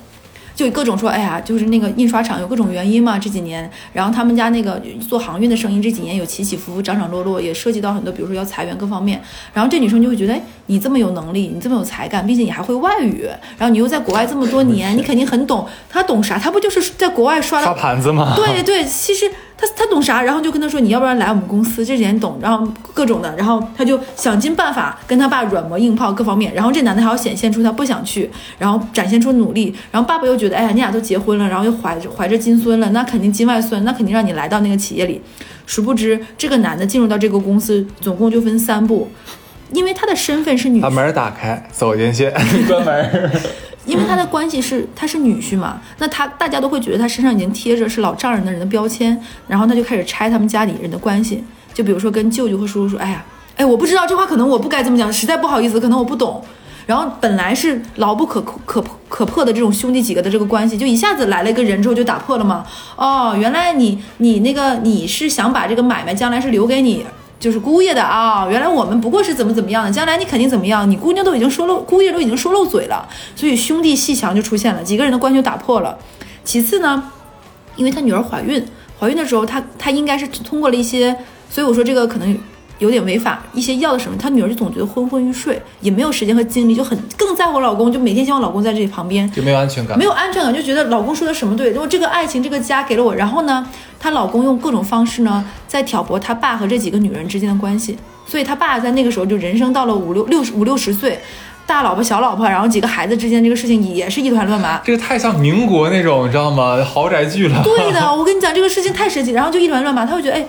[0.56, 9.20] 就各种说，哎呀，就是那个印刷厂有各种原因嘛，这几年，然后他们家那个做航运的生意这几年有起起伏伏、涨涨落落，也涉及到很多，比如说要裁员各方面。
[9.52, 15.66] 然后这女生就会觉得，哎，你这么有能力，你这么有才干，并且你还会外语，然后你又在国外这么多年，你肯定很懂。
[15.90, 16.38] 他懂啥？
[16.38, 18.34] 他不就是在国外刷刷盘子吗？
[18.38, 19.28] 对对，其实
[19.64, 20.22] 他他懂啥？
[20.22, 26.54] 然后就跟他说，你要不然来我们公司，这几年懂，然后各种的，然后他就想尽办法跟他爸软磨硬泡各方面。
[26.54, 30.44] 然后这男的还要显现出他不想去，然后展现出努力，然后爸爸又觉。
[30.44, 35.22] 觉得哎呀，你俩都结婚了，然后又怀着怀着金孙了，那肯定金外孙，那肯定让你来到那个企业里。
[35.64, 39.08] 殊不知，这个男的进入到这个公司，总共就分三步，
[39.72, 42.30] 因为他的身份是女，把门打开，走进去，
[42.68, 43.30] 关门。
[43.86, 53.24] 因为他的关系是他是女婿嘛，那他大家都会觉得他身上已经贴着是老丈人的人的标签，然后他就开始拆他们家里人的关系，就比如说跟舅舅和叔叔说，哎呀。
[53.56, 56.42] 哎，我不知道这话可能我不该这么讲，实在不好意思，可能我不懂。
[56.86, 62.66] 然后本来是牢不可可可破的这种兄弟几个的这个关系，就一下子来了一个人之后就打破了嘛？
[62.96, 67.06] 哦，原来你你那个你是想把这个买卖将来是留给你
[67.44, 68.48] 就是姑爷的啊？
[68.50, 70.90] 原来我们不过是怎么怎么样的，将来你肯定怎么样？
[70.90, 75.98] 你姑娘都已经说漏，姑爷都已经说漏嘴了，所以兄弟戏墙就出现了，几个人的关系就打破了。
[76.42, 77.10] 其次呢，
[77.76, 78.66] 因为他女儿怀孕，
[78.98, 81.14] 怀孕的时候他他应该是通过了一些，
[81.50, 82.34] 所以我说这个可能。
[82.84, 93.66] 有点违法，一些药的什么，她女儿就总觉得昏昏欲睡，也没有时间和精力，就很更在乎老公，就每天希望老公在这里旁边，就没有安全感，没有安全感，就觉得老公说的什么对，如果这个爱情这个家给了我，然后呢，
[93.98, 101.18] 她老公用各种方式呢在挑拨她爸和这几个女人之间的关系，所以她爸在那个时候就人生到了五六六十五六十岁，
[101.66, 106.84] 大老婆小老婆，然后几个孩子之间这个事情也是一团乱麻，这个太像民国那种，你知道吗？
[106.84, 107.62] 豪宅剧了。
[107.64, 110.46] 对的， 我跟你讲这个事情太神奇，然后就一团乱麻，他会觉得哎。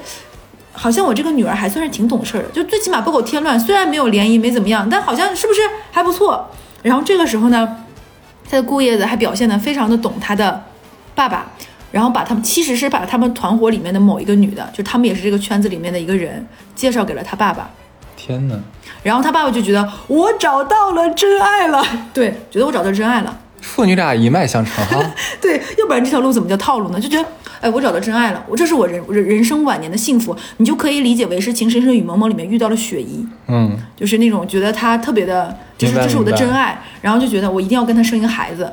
[0.75, 3.59] 好像我这个女儿还算是挺懂事儿的，就最起码不给我添乱。
[3.59, 5.61] 虽然没有联谊，没怎么样，但好像是不是
[5.91, 6.49] 还不错。
[6.83, 7.77] 然后这个时候呢，
[8.49, 10.63] 他的姑爷子还表现得非常的懂他的
[11.15, 11.45] 爸爸，
[11.91, 17.69] 然后把他们其实是把他们团伙里面的某一个女的，就他们也是这个圈子里面的一个人，介绍给了他爸爸。
[18.15, 18.55] 天哪！
[19.03, 21.83] 然后他爸爸就觉得我找到了真爱了，
[22.13, 23.38] 对，觉得我找到真爱了。
[23.61, 25.11] 父女俩一脉相承哈，
[25.41, 26.99] 对，要不然这条路怎么叫套路呢？
[26.99, 27.27] 就觉得，
[27.65, 38.71] 哎，我找到真爱了，我这是我人人人生晚年的幸福，你就可以理解为是《情深深雨蒙蒙》里面遇到了雪姨，嗯，就是那种觉得他特别的，就是这是我的真爱，然后就觉得我一定要跟他生一个孩子。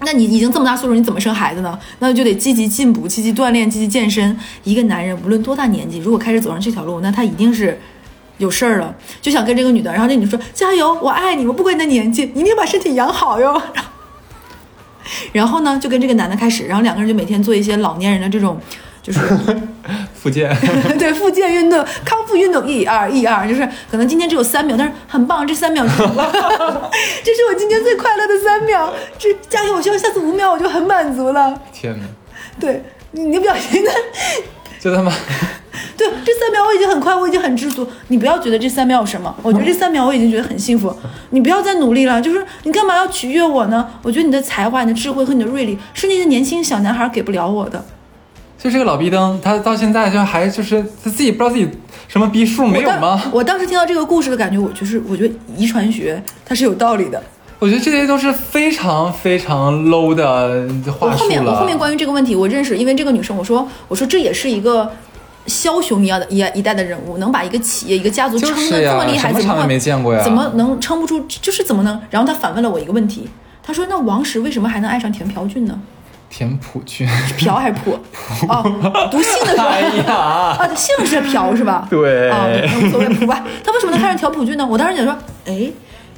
[0.00, 1.78] 那你已经这么大岁数，你怎么生孩子呢？
[1.98, 4.34] 那就得积极进补，积极锻炼，积极健身。
[4.64, 7.78] 一个男人无论多大年纪，如果开始走上这条路，那他一定是
[8.38, 13.52] 有事儿了，就想跟这个女的，然后这女的说加油，我爱你，我不管你的年纪，你一定要把身体养好哟。
[13.74, 13.90] 然 后
[15.62, 18.60] 呢，就跟这个男的开始，然后两个人就每天做一些老年人的这种，
[19.02, 19.20] 就是
[20.14, 20.54] 复健，
[20.98, 28.92] 对复健运动、康复运动，一二一二，就是可能今天只有三秒，但是很棒，这三秒， 这是我今天最快乐的三秒。
[29.18, 31.60] 这加油，我希望下次五秒我就很满足了。
[31.72, 32.06] 天哪！
[32.58, 33.90] 对你，你表情呢？
[34.80, 35.12] 就他妈。
[35.96, 37.86] 对，这三秒我已经很快，我已经很知足。
[38.08, 40.94] 你不要觉得这三秒有什么，我觉得这三秒我已经觉得很幸福。
[41.30, 43.88] 你不要再努力了，就是你干嘛要取悦我呢？
[44.02, 47.82] 我觉得你的才华、你的智慧和你的锐利是那些年轻小男孩给不了我的。
[48.58, 51.68] 就这个老逼灯，他到现在就还就是他自己不知道自己
[52.08, 53.22] 什么逼数没有吗？
[53.32, 57.22] 我当时听到这个故事的感觉，我就是我觉得遗传学它是有道理的。
[57.58, 64.90] 我觉得这些都是非常非常 low 的话术后面我后面关于这个问题，我认识，因为这个女生，我说我说这也是一个。
[65.46, 70.22] 枭雄一样的一一代的人物，能把一个企业、一个家族撑得这么厉害，怎么没见过呀？
[70.22, 71.24] 怎么能撑不住？
[71.28, 72.00] 就是怎么能？
[72.10, 73.28] 然后他反问了我一个问题，
[73.62, 75.78] 他说：“那王石为什么还能爱上田朴珺呢？”
[76.28, 77.06] 田朴珺，
[77.38, 77.92] 朴还是朴？
[78.48, 79.66] 哦，读姓的时候，
[80.12, 81.86] 啊，姓是朴是吧？
[81.88, 82.48] 对，啊，
[82.82, 83.44] 无所谓朴吧。
[83.64, 84.66] 他为什么能看上田朴珺呢？
[84.66, 85.70] 我当时想说，哎，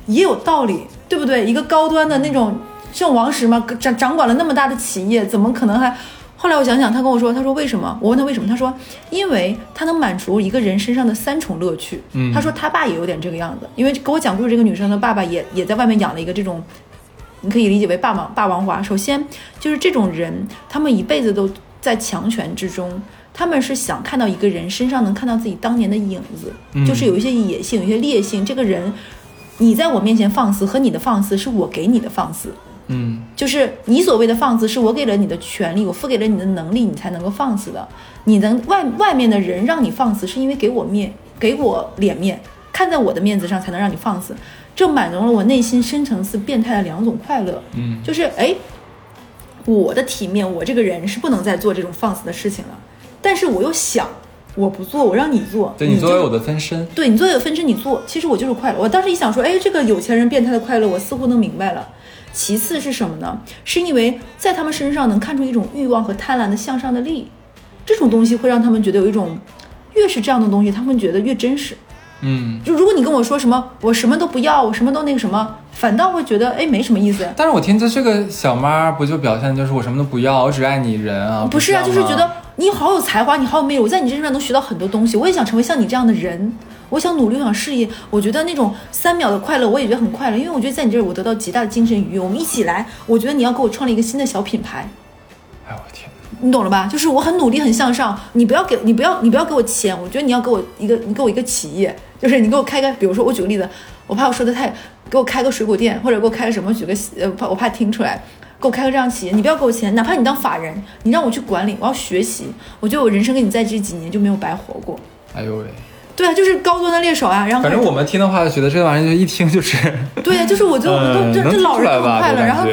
[0.06, 1.44] 也有道理，对不对？
[1.44, 2.58] 一个高端的那种
[2.90, 5.94] 像王石嘛，掌掌管了那么大的企业，怎么可能还？
[6.40, 7.98] 后来我想想，他跟我说，他说为什么？
[8.00, 8.48] 我问他为什么？
[8.48, 8.72] 他说，
[9.10, 12.00] 因为他能满足一个人身上的三重乐趣。
[12.12, 16.62] 嗯，他说他爸也有点这个样子，因为给我讲故事这个女生的爸爸也也在外面养了一个这种，
[17.40, 18.80] 你可以理解为霸王霸王花。
[18.80, 19.26] 首先
[19.58, 23.02] 就是这种人，他们一辈子都在强权之中，
[23.34, 26.52] 他们是想看到一个人身上能看到自己当年的影子，
[26.86, 28.46] 就是有一些野性，有一些烈性。
[28.46, 28.92] 这个人，
[29.58, 32.54] 你在我面前放肆和你的放肆是我给你的放肆。
[32.88, 37.86] 嗯，就是你所谓的放肆，是我给了你的权利，我付给了你的能力，你才能够放肆的。
[38.24, 42.40] 你能外外面的人让你放肆，是因为给我面，给我脸面，
[42.72, 44.34] 看在我的面子上才能让你放肆。
[44.74, 47.62] 这满足了我内心深层次变态的两种快乐。
[47.74, 48.54] 嗯，就是哎，
[49.64, 52.78] 我的体面，我这个人是不能再做这种放肆的事情了。
[53.20, 54.08] 但是我又想，
[54.54, 58.78] 我不做，我让你做，对你作为我的分身，对你作为我的分身，你做，其实我就是快乐。
[58.78, 61.88] 我当时一想说，哎，这个有钱人变态的快乐，我似乎能明白了。
[62.38, 63.36] 其次是什么呢？
[63.64, 67.28] 是因为在他们身上能看出一种欲望和贪婪的向上的力，
[67.84, 69.36] 这种东西会让他们觉得有一种，
[69.96, 71.76] 越是这样的东西，他们觉得越真实。
[72.20, 77.28] 嗯，就如果你跟我说什么，我什么都不要，我什么都那个什么，反倒会觉得哎没什么意思。
[77.36, 81.46] 但是我听着这个小妈不就表现就是我什么都不要，我只爱你人啊？
[81.50, 86.52] 不是啊，就是觉得你好有才华，你好有魅力，我在你身上能学到很多东西，我也想成为像你这样的人。
[86.90, 87.86] 我想努力，我想事业。
[88.08, 92.18] 我觉得那种三秒的快乐，我也觉得很快乐，因为我觉得在你这儿，我得到极大的精神愉悦。
[92.18, 94.88] 我们一起来，我觉得你要给我创立一个新的小品牌。
[96.40, 96.88] 你懂了吧？
[96.90, 98.18] 就是我很努力，很向上。
[98.32, 103.68] 你不要给你不要你不要给我钱，我觉得你要给我一个，你给我一个企业，就是你给我开个，比如说我举个例子，
[104.06, 104.72] 我怕我说的太，
[105.10, 108.22] 给我开个水果店，或者给我开个什么，举个呃，怕我怕听出来，
[108.60, 112.46] 给我开个这样企业，你不要给我钱，哪怕你当法人，你让我去管理，我要学习。
[112.80, 114.98] 我觉得我人生跟你在这几年就没有白活过。
[115.34, 115.64] 哎呦喂。
[116.16, 117.46] 对啊，就是高端的猎手啊。
[117.46, 119.76] 然后反正我们听的话，觉得这玩意儿就一听就是，
[120.24, 122.68] 对呀、就是我就我嗯能都这这老人很快乐，然后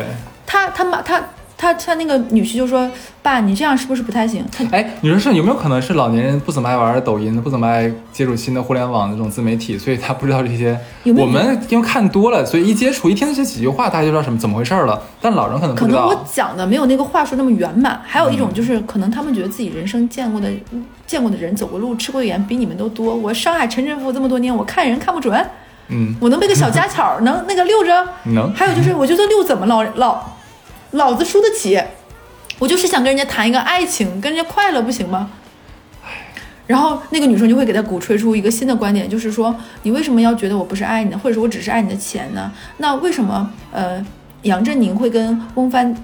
[0.48, 1.22] 他他妈他
[1.66, 2.90] 他他那个女婿就说
[3.24, 10.80] ：“爸，你这样是不是不太行？”他哎，你说是有没有可能是老年人不怎么爱玩抖音，不怎么爱接触新的互联网那种自媒体，所以他不知道这些。
[11.04, 15.02] 有没有我们因为看多了，所以一接触一听这几句话，大家就知道什么怎么回事了。
[15.20, 16.26] 但老人可能不知道可能我。
[16.32, 18.00] 讲的没有那个话说那么圆满。
[18.06, 20.50] 还有一种就是，可能他们觉得自己人生见过的、
[21.08, 23.16] 见过的人、走过路、吃过的盐比你们都多。
[23.16, 25.34] 我上海沉沉浮浮这么多年，我看人看不准，
[25.88, 28.08] 嗯，我能背个小家巧，能那个溜着。
[28.26, 28.54] 能。
[28.54, 30.24] 还有就是，我觉得溜怎么老老
[30.96, 31.82] 老子输得起？
[32.58, 35.30] 我就是想跟人家谈一个爱情，跟人家快乐，不行吗？
[36.68, 39.54] 然后那个女生就会给他鼓吹出一个新的观点，就是说
[39.84, 42.52] 你为什么要觉得我不是爱你呢，或者说我只是爱你的钱呢？
[42.78, 44.04] 那为什么呃
[44.44, 45.96] 杨振宁会跟翁帆、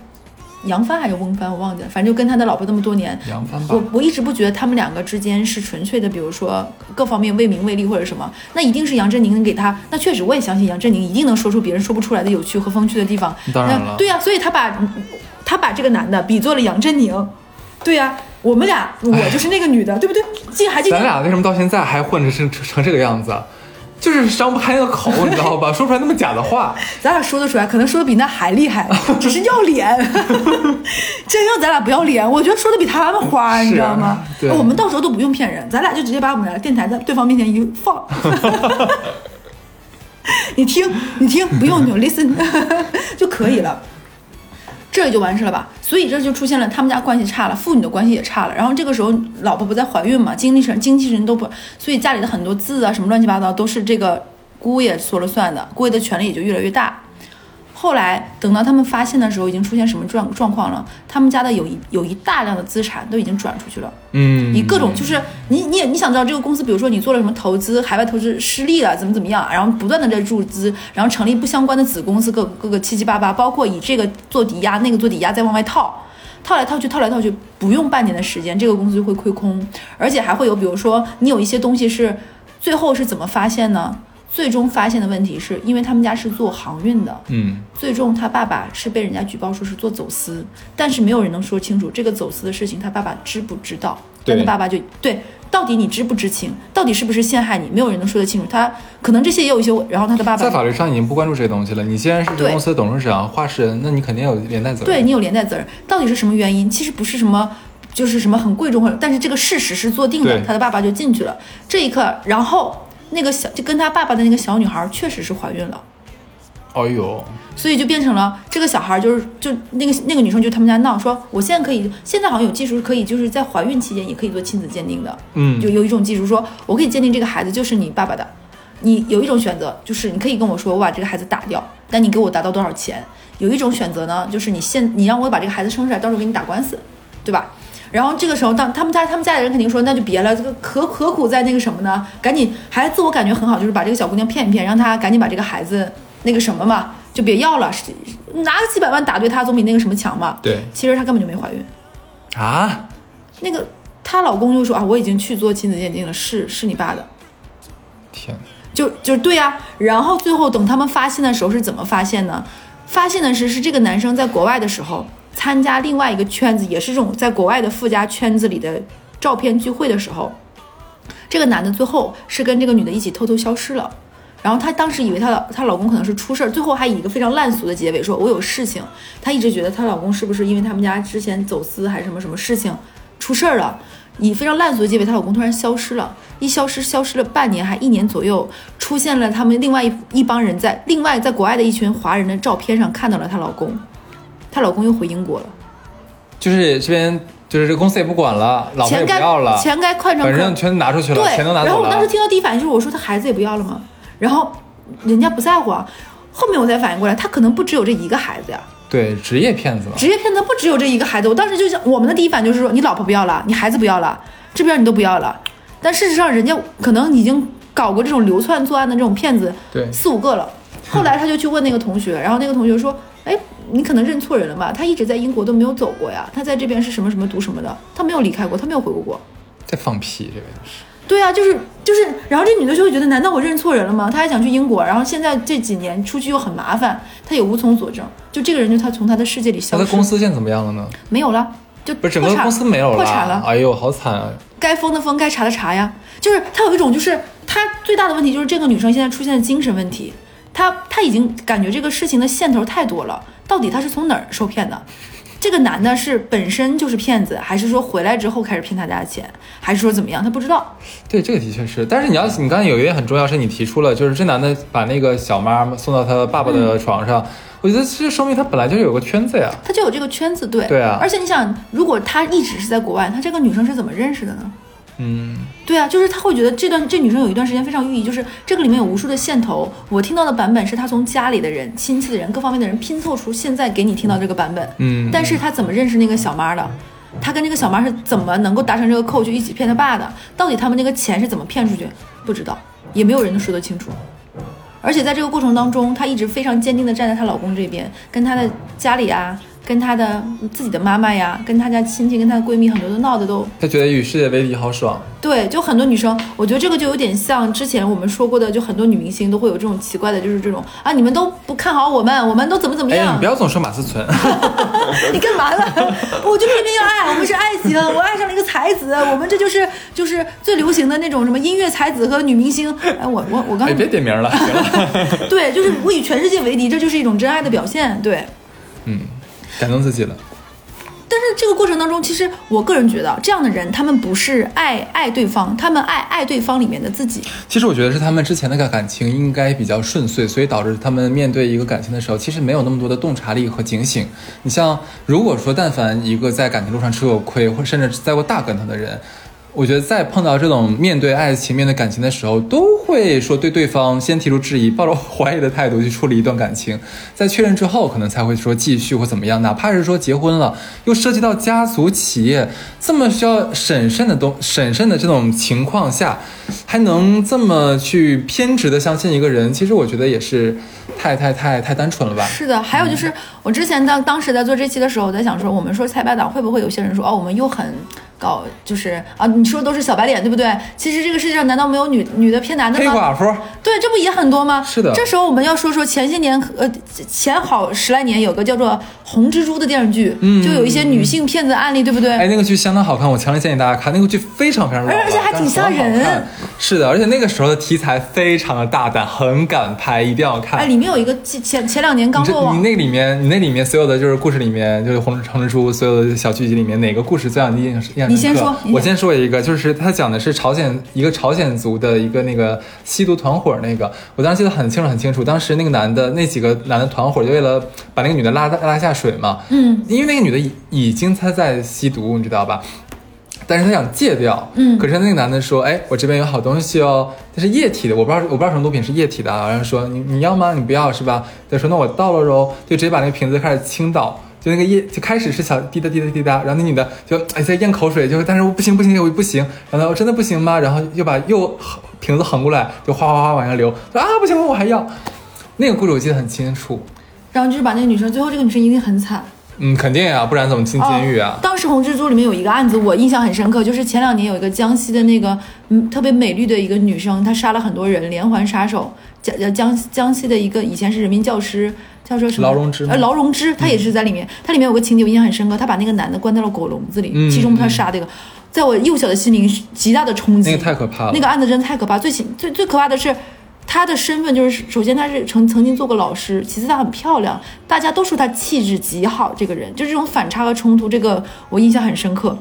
[0.65, 9.75] 杨帆还是翁帆我忘记了，反正就跟他的老婆这么多年，杨帆吧我，我一直不觉得他们两个之间是纯粹的，比如说各方面为名为利或者什么，那一定是杨振宁能给他。
[9.89, 13.35] 那确实我也相信杨振宁一定能说出别人说不出来的有趣和风趣的地方。
[13.53, 14.77] 当然了那对呀、所以他把
[15.45, 17.27] 他把这个男的比作了杨振宁。
[17.83, 20.21] 对呀、我们俩我就是那个女的，对不对？
[20.91, 23.43] 咱俩为什么到现在还混着成成成这个样子啊？
[24.01, 25.67] 就是张不开那个口，你知道吧？
[25.71, 26.75] 说出来那么假的话。
[26.99, 29.95] 咱俩说得出来，可能说的比那还厉害，只是要脸。
[31.27, 34.23] 真要咱俩不要脸，我觉得说的比他们花，你知道吗？
[34.41, 38.03] 对我们到时候都不用骗人，咱俩就直接把我们俩电台在对方面前一放。
[40.55, 42.33] 你听，你听，不用你 listen
[43.15, 43.79] 就可以了。
[44.91, 48.53] 这就完事了吧，所以这就出现了他们家关系差了，父女的关系也差了。
[48.53, 51.49] 然后这个时候老婆不在怀孕嘛，精力神经济人都不，
[51.79, 54.21] 所以家里的很多字啊什么乱七八糟都是这个
[54.59, 57.01] 姑爷说了算的，姑爷的权力也就越来越大。
[57.81, 60.85] 后来等到他们发现的时候，已经出现什么状状况了？
[61.07, 63.91] 他们家的有一有一大量的资产都已经转出去了。
[64.11, 76.03] 嗯，你各种就是你你也你想知道这个公司，比如说你做了什么投资，海外投资失利了，怎么怎么样，然后不断的在注资，然后成立不相关的子公司，各各个七七八八，包括以这个做抵押，那个做抵押，再往外套，
[76.43, 79.59] 套来套去，套来套去，不用半年的时间，这个公司就会亏空，
[79.97, 82.15] 而且还会有，比如说你有一些东西是
[82.59, 83.97] 最后是怎么发现呢？
[84.33, 93.97] 最终发现的问题是因为他们家是做航运的，嗯，最终他爸爸是被人家举报说是做走私，但是没有人能说清楚这个走私的事情他爸爸知不知道。
[94.23, 96.53] 对但他爸爸就对，到底你知不知情？
[96.73, 97.67] 到底是不是陷害你？
[97.73, 98.47] 没有人能说得清楚。
[98.47, 101.83] 他可能这些也有一些，然后他的爸爸在法律上已经不关注这些东西了。
[101.83, 104.85] 你既然是这公司的董事长、话事人，那你肯定有连带责任。
[104.85, 106.69] 对你有连带责任，到底是什么原因？
[106.69, 107.49] 其实不是什么。
[107.93, 111.37] 就是什么很贵重或者，但是这个事实是做定的，他的爸爸就进去了。
[111.67, 115.81] 这一刻，然后那个小就跟他爸爸的那个小女孩确实是怀孕了，
[116.73, 117.23] 哎呦，
[117.55, 125.59] 所以就变成了这个小孩儿就是就那个那个女生就他们家闹说，我现在可以，现在好像有技术可以就是在怀孕期间也可以做亲子鉴定的，嗯。
[125.61, 128.25] 就有一种技术说我可以鉴定这个孩子就是你爸爸的，
[128.79, 133.03] 你有一种选择就是你可以跟我说我把这个孩子打掉，但你给我达到多少钱？
[133.39, 136.79] 有一种选择呢，就是你现你让我把这个孩子生出来，到时候给你打官司，
[137.25, 137.51] 对吧？
[137.91, 142.07] 然后这个时候，当他们家他们家里人肯定说，那就别了，这个何何苦在那个什么呢？
[142.21, 145.91] 赶紧还自我感觉很好，就是把这个小姑娘骗一骗，让她赶紧把这个孩子
[146.23, 147.69] 那个什么嘛，就别要了，
[148.35, 150.39] 拿个几百万打对她，总比那个什么强嘛。
[150.41, 151.65] 对其实她根本就没怀孕，
[152.37, 152.87] 啊，
[153.41, 153.67] 那个
[154.03, 157.05] 她老公就说啊，我已经去做亲子鉴定了，是是你爸的，
[158.13, 158.33] 天，
[158.73, 162.45] 就就对呀、然后最后等他们发现的时候是怎么发现呢？
[162.87, 168.81] 发现的是是这个男生在国外的时候参加另外一个圈子，也是这种在国外的富家圈子里的
[169.19, 170.31] 照片聚会的时候，
[171.29, 173.89] 这个男的最后是跟这个女的一起偷偷消失了。
[174.43, 178.81] 然后她当时以为她老她老公可能是出事儿，最后还以一个非常烂俗的结尾说：“我有事情。”
[179.21, 182.75] 她一直觉得她老公是不是因为他们家之前走私还是什么什么事情
[183.19, 183.79] 出事儿了，
[184.17, 193.77] 以非常烂俗的结尾，她老公突然消失了，一消失消失了半年还一年左右，出现了他们另外一一帮人在另外在国外的一群华人的照片上看到了她老公，
[194.51, 195.45] 她老公又回英国了，
[196.39, 202.07] 就是这边就是这个公司也不管了，老婆也钱该不要了，钱该快成反正可全拿出去了，对，钱都拿走了然后我当时。
[202.07, 203.81] 听到第一反应就是，我说他孩子也不要了吗？
[204.19, 204.51] 然后
[205.03, 205.87] 人家不在乎啊。
[206.33, 208.59] 后面我才反应过来，他可能不只有这一个孩子呀，
[208.89, 209.95] 对，职业骗子嘛。
[209.97, 211.27] 职业骗子不只有这一个孩子。
[211.27, 214.17] 我当时就想，我们的第一反应就是说，你老婆不要了，你孩子不要了，
[214.53, 215.37] 这边你都不要了。
[215.81, 220.47] 但事实上，人家可能已经搞过这种流窜作案的这种骗子，对四五个了。
[220.89, 223.37] 后来他就去问那个同学，然后那个同学说：“哎，
[223.71, 224.71] 你可能认错人了吧？
[224.71, 229.19] 他一直在英国都没有走过呀，他在这边是什么什么读什么的，他没有离开过，他没有回过国。”
[229.65, 230.83] 在放屁，这个就是。
[231.07, 234.09] 对啊，就是就是，然后这女的就会觉得，难道我认错人了吗？
[234.09, 238.05] 她还想去英国，然后现在这几年出去又很麻烦，她也无从佐证。
[238.31, 240.87] 就这个人，就他从他的世界里消失，他的公司现在怎么样了呢？
[241.09, 241.45] 没有了，
[241.83, 243.43] 就不是整个破产公司没有破产了。
[243.45, 244.29] 哎呦，好惨啊！
[244.57, 245.91] 该封的封，该查的查呀。
[246.21, 250.13] 就是她有一种，就是她最大的问题就是这个女生现在出现的精神问题，
[250.53, 254.81] 她她已经感觉这个事情的线头太多了，到底他是从哪儿受骗的？
[255.39, 259.27] 这个男的是本身就是骗子，还是说回来之后开始骗他家的钱，
[259.59, 260.23] 还是说怎么样？
[260.23, 260.77] 他不知道。
[261.09, 261.83] 对，这个的确是。
[261.83, 267.25] 但是你要，你刚才有一点很重要，是你提出了，就是这男的把那个小妈送到他爸爸的床上，
[267.61, 269.49] 我觉得这说明他本来就有个圈子呀。
[269.63, 274.51] 他就有这个圈子，对对啊而且你想，如果他一直是在国外，他这个女生是怎么认识的呢？
[275.03, 275.35] 嗯，
[275.65, 279.71] 对啊，就是他会觉得这段这女生有一段时间非常寓意，就是这个里面有无数的线头。
[279.89, 284.69] 我听到的版本是他从家里的人、亲戚的人、各方面的人拼凑出现在给你听到这个版本。
[284.77, 286.71] 嗯但是他怎么认识那个小妈的？
[287.19, 290.13] 他跟那个小妈是怎么能够达成这个扣，就一起骗他爸的？
[290.37, 291.87] 到底他们那个钱是怎么骗出去？
[292.25, 292.57] 不知道，
[292.93, 293.89] 也没有人能说得清楚。
[294.81, 305.01] 而且在这个过程当中，她一直非常坚定地站在她老公这边，跟她的家里啊，跟她的自己的妈妈呀，跟她家亲戚、跟她的闺蜜很多都闹得都她觉得与世界为敌好爽。
[305.21, 313.13] 对，就很多女生，我觉得这个就有点像之前我们说过的，就很多女明星都会有这种奇怪的，就是这种啊，你们都不看好我们，我们都怎么怎么样？
[313.13, 314.03] 你不要总说马思纯。
[315.13, 315.63] 你干嘛呢？
[316.25, 322.75] 我就偏偏要爱，我们是爱情，我爱上了一个才子，我们这就是就是最流行的那种什么音乐才子和女明星。
[322.81, 325.07] 哎，我我我刚哎，别点名了，行了。
[325.29, 328.01] 对，就是我与全世界为敌，这就是一种真爱的表现。
[328.01, 328.25] 对，
[328.85, 329.01] 嗯，
[329.61, 330.15] 感动自己了。
[331.07, 337.21] 但是这个过程当中，其实我个人觉得，这样的人他们不是爱爱对方，他们爱爱对方里面的自己。
[337.49, 344.07] 其实我觉得是他们之前的个感情应该比较顺遂，所以导致他们面对一个感情的时候，其实没有那么多的洞察力和警醒。
[344.43, 348.97] 你像，如果说但凡一个在感情路上吃过亏，或甚至栽过大跟头的人，
[349.53, 356.79] 我觉得在碰到这种面对爱情、面对感情的时候，都会说对对方先提出质疑，抱着怀疑的态度去处理一段感情，
[357.13, 359.41] 在确认之后，可能才会说继续或怎么样。
[359.41, 366.19] 哪怕是说结婚了，又涉及到家族企业这么需要审慎的东审慎的这种情况下，
[366.65, 370.55] 还能这么去偏执的相信一个人，其实我觉得也是
[370.97, 372.25] 太太太太单纯了吧。
[372.25, 373.11] 是的，还有就是
[373.43, 377.73] 我之前当当时在做这期的时候，我在想说，我们说菜百党会不会有些人说，哦，我们又很
[378.21, 380.55] 搞，就是啊，你说的都是小白脸，对不对？
[380.77, 382.91] 其实这个世界上难道没有女女的骗男的吗？
[382.91, 383.25] 黑寡妇，
[383.63, 384.63] 对，这不也很多吗？
[384.63, 386.71] 是的这时候我们要说说前些年，呃，
[387.09, 388.69] 前好十来年有个叫做
[389.03, 392.11] 《红蜘蛛》的电视剧，嗯就有一些女性骗子案例，对不对？
[392.11, 393.91] 哎，那个剧相当好看，我强烈建议大家看。
[393.91, 396.23] 那个剧非常非常而且还挺吓人
[396.59, 400.59] 是的，而且那个时候的题材非常的大胆，很敢拍，一定要看。
[400.59, 408.10] 哎，里面有一个前前前两年刚落网你，那里面，你那里面所有的就是故事里面，就是红红蜘蛛所有的小剧集里面，哪个故事最让你印象？
[408.11, 415.23] 你先说你我先说一个，就是他讲的是朝鲜一个朝鲜族的一个那个吸毒团伙，那个我当时记得很清楚很清楚。
[415.23, 417.59] 当时那个男的那几个男的团伙就为了
[417.93, 422.61] 把那个女的拉拉下水嘛，嗯，因为那个女的已已经她在吸毒，你知道吧？
[423.47, 430.53] 但是她想戒掉，嗯可是那个男的说，哎，我这边有好东西哦，它是液体的，我不知道我不知道什么毒品是液体的啊，然后说你你要吗？
[430.53, 431.25] 你不要是吧？
[431.49, 434.19] 他说那我倒了喽，就直接把那个瓶子开始倾倒。
[434.41, 440.59] 就那个液，就开始是小滴答滴答滴答，然后那女的就哎在咽口水，就但是我不行不行，我不行，然后我真的不行吗？
[440.59, 441.57] 然后又把又
[441.99, 444.85] 瓶子横过来，就哗哗哗往下流，说啊不行我还要。
[445.57, 446.81] 那个故事我记得很清楚，
[447.31, 449.23] 然后就是把那个女生，最后这个女生一定很惨。
[449.61, 451.37] 嗯，肯定呀、不然怎么进监狱啊？
[451.37, 455.37] 哦当时《红蜘蛛》里面有一个案子，我印象很深刻，就是前两年有一个江西的那个
[455.69, 458.91] 嗯特别美丽的一个女生，她杀了很多人，连环杀手。
[459.21, 461.71] 江呃江江西的一个以前是人民教师，
[462.03, 462.47] 叫做什么？
[462.47, 464.27] 劳荣枝吗呃，劳荣枝，她也是在里面。
[464.43, 468.07] 她里面有个情节我印象很深刻，她把那个男的关在了狗笼子里，嗯其中她杀的一个，
[468.49, 470.49] 在我幼小的心灵是极大的冲击。
[470.49, 471.11] 那个太可怕了。
[471.13, 471.99] 那个案子真的太可怕。
[471.99, 473.15] 最最最可怕的是，
[473.73, 479.33] 她的身份就是，首先她是曾曾经做过老师，其次她很漂亮，大家都说她气质极好。
[479.33, 482.37] 这个人就这种反差和冲突，这个我印象很深刻。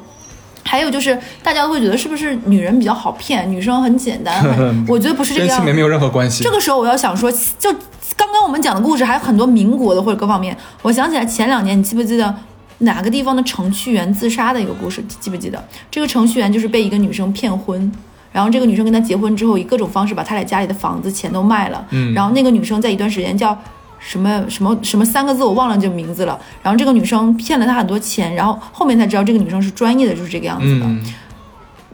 [0.65, 5.55] 还有就是，大家都会觉得是不是女人比较好骗，女生很简单，很 我觉得不是这个样子。
[5.55, 6.43] 跟性别没有任何关系。
[6.43, 7.73] 这个时候我要想说，就
[8.17, 12.35] 刚刚我们讲的故事还有很多民国的或者各方面，我想起来前两年你记不记得
[12.79, 15.01] 哪个地方的程序员自杀的一个故事？
[15.21, 15.65] 记不记得？
[15.93, 17.93] 这个程序员就是被一个女生骗婚。
[18.33, 21.85] 然后这个女生跟他结婚之后，以各种方式把他俩家里的房子钱都卖了。
[21.91, 23.57] 嗯然后那个女生在一段时间叫
[23.99, 26.39] 什么什么什么三个字，我忘了这个名字了。
[26.63, 30.87] 然后这个女生骗了他很多钱，然后后面才知道这个女生是专业的，就是这个样子的。
[30.87, 31.03] 嗯，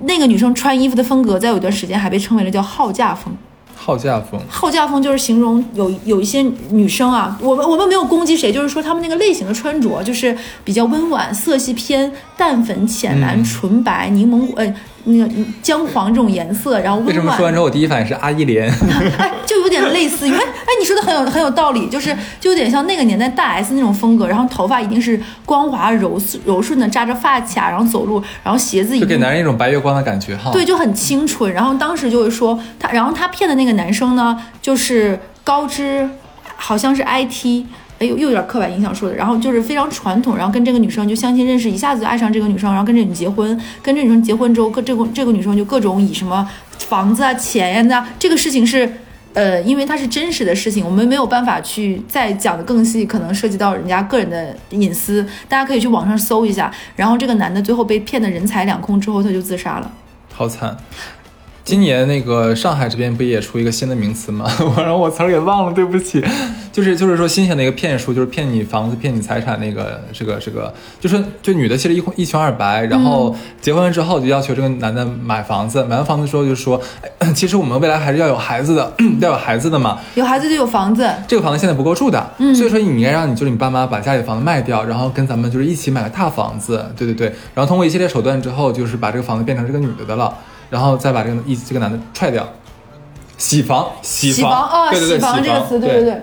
[0.02, 3.34] 那个女生穿衣服的风格，在有一段时间还被称为了叫好嫁风。
[3.74, 4.40] 好嫁风。
[4.48, 14.74] 好嫁风就是形容有有一些女生啊，我们我们没有攻击谁，就是说她们那个类型的穿着就是比较温婉，色系偏淡粉、浅蓝、嗯纯白、柠檬呃
[15.08, 15.28] 那个
[15.62, 18.68] 姜黄这种颜色，然后为什么说完之，后我第一反应是阿依莲？
[19.18, 30.50] 哎，就有点类似，因为哎你说的很有很有道理，就是就有点像那个年代大 S 那种风格，然后头发一定是光滑柔柔顺的，扎着发卡，然后走路，然后鞋子就给男人一种白月光的感觉哈。
[30.52, 31.52] 对，就很清纯。
[31.52, 36.08] 然后当时就是说他，然后他骗的那个男生呢，就是高知，
[36.56, 37.64] 好像是 IT。
[37.98, 46.46] 哎呦，又有点刻板印象说的，然后就是非常传统，然后跟这个女生就相亲认识，一下子就爱上这个女生，然后跟这个女结婚，跟这女生结婚之后，各这个这个女生就各种以什么
[46.78, 48.92] 房子啊、钱呀、这个事情是，
[49.32, 56.70] 呃，因为它是真实的事情，我们没有办法去再讲的更细，可能涉及到人家个人的隐私，大家可以去网上搜一下。
[56.96, 59.90] 然后这个男的最后被骗得人财两空之后，他就自杀了。
[60.34, 60.76] 好惨。
[61.66, 64.48] 今年那个上海这边不也出一个新的名词吗？
[64.62, 66.24] 我然后我词儿给忘了，对不起。
[66.72, 76.80] 就是就是说新型的一个骗术，就是骗你房子、骗你财产那个这个这个，就是就女的其实一一穷二白，然后结婚了之后就要求这个男的买房子，买完房子之后就说，
[77.18, 79.98] 哎 其实我们未来还是要有孩子的， 要有孩子的嘛。
[80.14, 90.32] 有孩子就有房子，这个房子现在不够住的，嗯所以说你应该让你就是你爸妈把家里房子卖掉，然后跟咱们就是一起买个大房子，对对对，然后通过一系列手段之后，就是把这个房子变成这个女的的了，
[90.70, 92.46] 然后再把这个一这个男的踹掉，
[93.38, 96.22] 洗房洗洗房哦，对对对，洗房这个词，对对对对。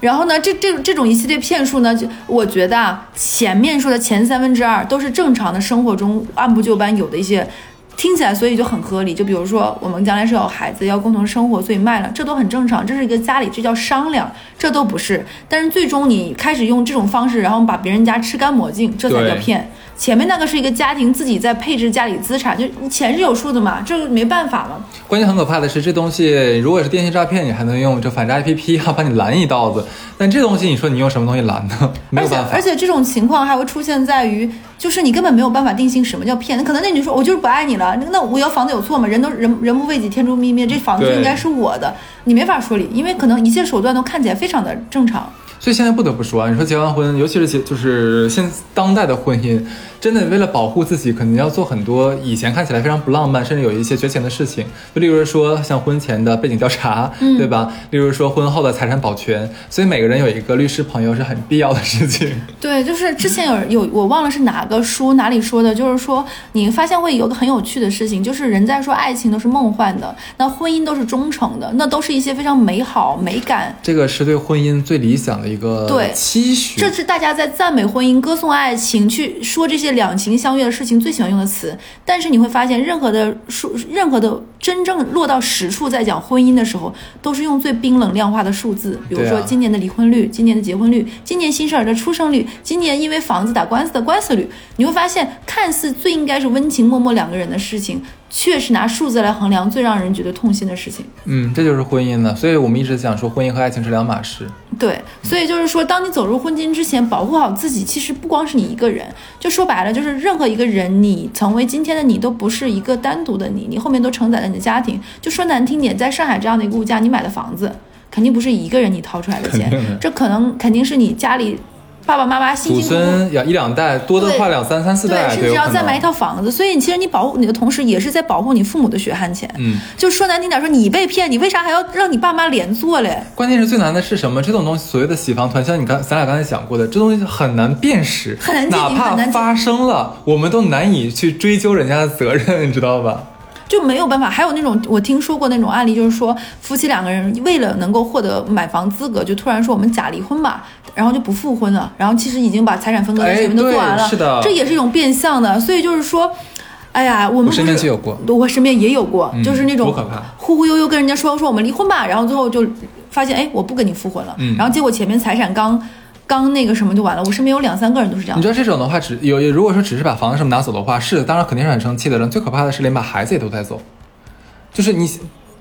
[0.00, 7.48] 然后呢，这这这种一系列骗术呢，就我觉得啊，前面说的前三分之二都是正常的生活中按部就班有的一些，
[7.96, 9.14] 听起来所以就很合理。
[9.14, 14.28] 就比如说我们将来是有孩子要共同生活，所以卖了，这都很正常，这是一个家里这叫商量，
[14.58, 15.24] 这都不是。
[15.48, 19.70] 但是最终你开始用这种方式，然后把别人家吃干抹净，这才叫骗。
[20.02, 24.84] 前面那个是一个家庭自己在配置家里资产，就你钱是有数的嘛，这个没办法嘛。
[25.06, 29.86] 关键很可怕的是，这东西如果是电信诈骗，你还能用这反诈 APP 啊把你拦一刀子，
[30.18, 31.92] 但这东西你说你用什么东西拦呢？
[32.10, 32.72] 没有办法而且而。
[32.72, 36.58] 且这种情况还会出现在于，就是你根本没有办法定性什么叫骗。
[36.58, 39.06] 那可能那女说，我就是不爱你了，那那我要房子有错吗？
[39.06, 41.94] 人都人人不为己，天诛灭灭，这房子就应该是我的，
[42.24, 45.32] 你没法说理，因为可能一切手段都看起来非常的正常。
[45.60, 49.62] 所以现在不得不说啊，你说结完婚，尤其是结就是现当代的婚姻，
[50.02, 54.66] 真的为了保护自己，可能要做很多以前看起来非常不浪漫，甚至有一些绝情的事情。
[54.92, 57.72] 就例如说像婚前的背景调查，嗯对吧？
[57.90, 62.28] 例如说婚后的财产保全，所以每个人有一个律师朋友是很必要的事情。
[62.60, 76.80] 对，就是之前有有我忘了是哪个书哪里说的，就是说你发现会有个很有趣的事情，就是人在说爱情都是梦幻的，那婚姻都是忠诚的，那都是一些非常美好美感这个是对婚姻最理想的一个对期许。
[76.80, 81.76] 这是大家在赞美婚姻、歌颂爱情、去说这些两情相悦的事情最喜欢用的词。
[82.04, 94.48] 但是你会发现，任何的数、任何的真正落到实处，在讲婚姻的时候，都是用最冰冷量化的数字，比如说今年的离婚率、今年的结婚率、今年新生儿的出生率、今年因为房子打官司的官司率。
[94.76, 101.04] 你会发现，看似最应该是温情脉脉两个人的事情，却是拿数字来衡量最让人觉得痛心的事情。
[101.24, 102.34] 嗯，这就是婚姻了。
[102.34, 104.46] 所以我们一直想说，婚姻和爱情是两码事。
[104.82, 109.06] 对，所以就是说，当你走入婚姻之前，保护好自己，其实不光是你一个人，
[109.38, 115.00] 就说白了，就是任何一个人，你成为今天的你，都不是一个单独的你，你后面都承载了你的家庭。
[115.20, 117.70] 就说难听点，在上海这样的一个物价，你买的房子，
[118.10, 121.56] 肯定不是一个人你掏出来的钱肯，这可能肯定是你家里
[122.04, 123.10] 爸爸妈妈辛祖辛苦苦。
[123.10, 129.48] 孙要一两代，多的话两三三四代，对，甚至要再买一套房子，所以你其实你保护你的同时，也是在保护你父母的血汗钱。
[129.58, 133.22] 嗯，就说难听点，说你被骗，你为啥还要让你爸妈连坐嘞？
[133.34, 134.42] 关键是最难的是什么？
[134.42, 143.22] 这种东西所谓的洗房团，像你刚咱俩刚才讲过的，这东西很难辨识，很难哪怕发生了，我们都难以去追究人家的责任，你知道吧？
[143.72, 144.28] 就没有办法。
[144.28, 150.64] 还有那种我听说过那种案例，就是说夫妻两个人为了能够获得买房资格，就突然说我们假离婚吧，
[150.94, 155.58] 然后就不复婚了，然后其实已经把财产分割的哎事情都做完了，对是的这也是一种变相的。
[155.58, 156.30] 所以就是说。
[156.94, 162.66] 哎呀，我们我身边不是就有过我身边也有过，嗯就是那种多可怕忽忽悠悠跟人家说说我们离婚吧，然后最后就
[163.10, 165.82] 发现哎我不跟你复婚了，嗯然后结果前面财产刚
[166.32, 167.22] 刚那个什么就完了。
[167.26, 172.30] 我身边有两三个人都是这样你知道这种的话，只有如果说只是把房子什么拿走的话，是当然肯定是很生气的人。
[172.30, 173.82] 最可怕的是连把孩子也都带走，
[174.72, 175.06] 就是你。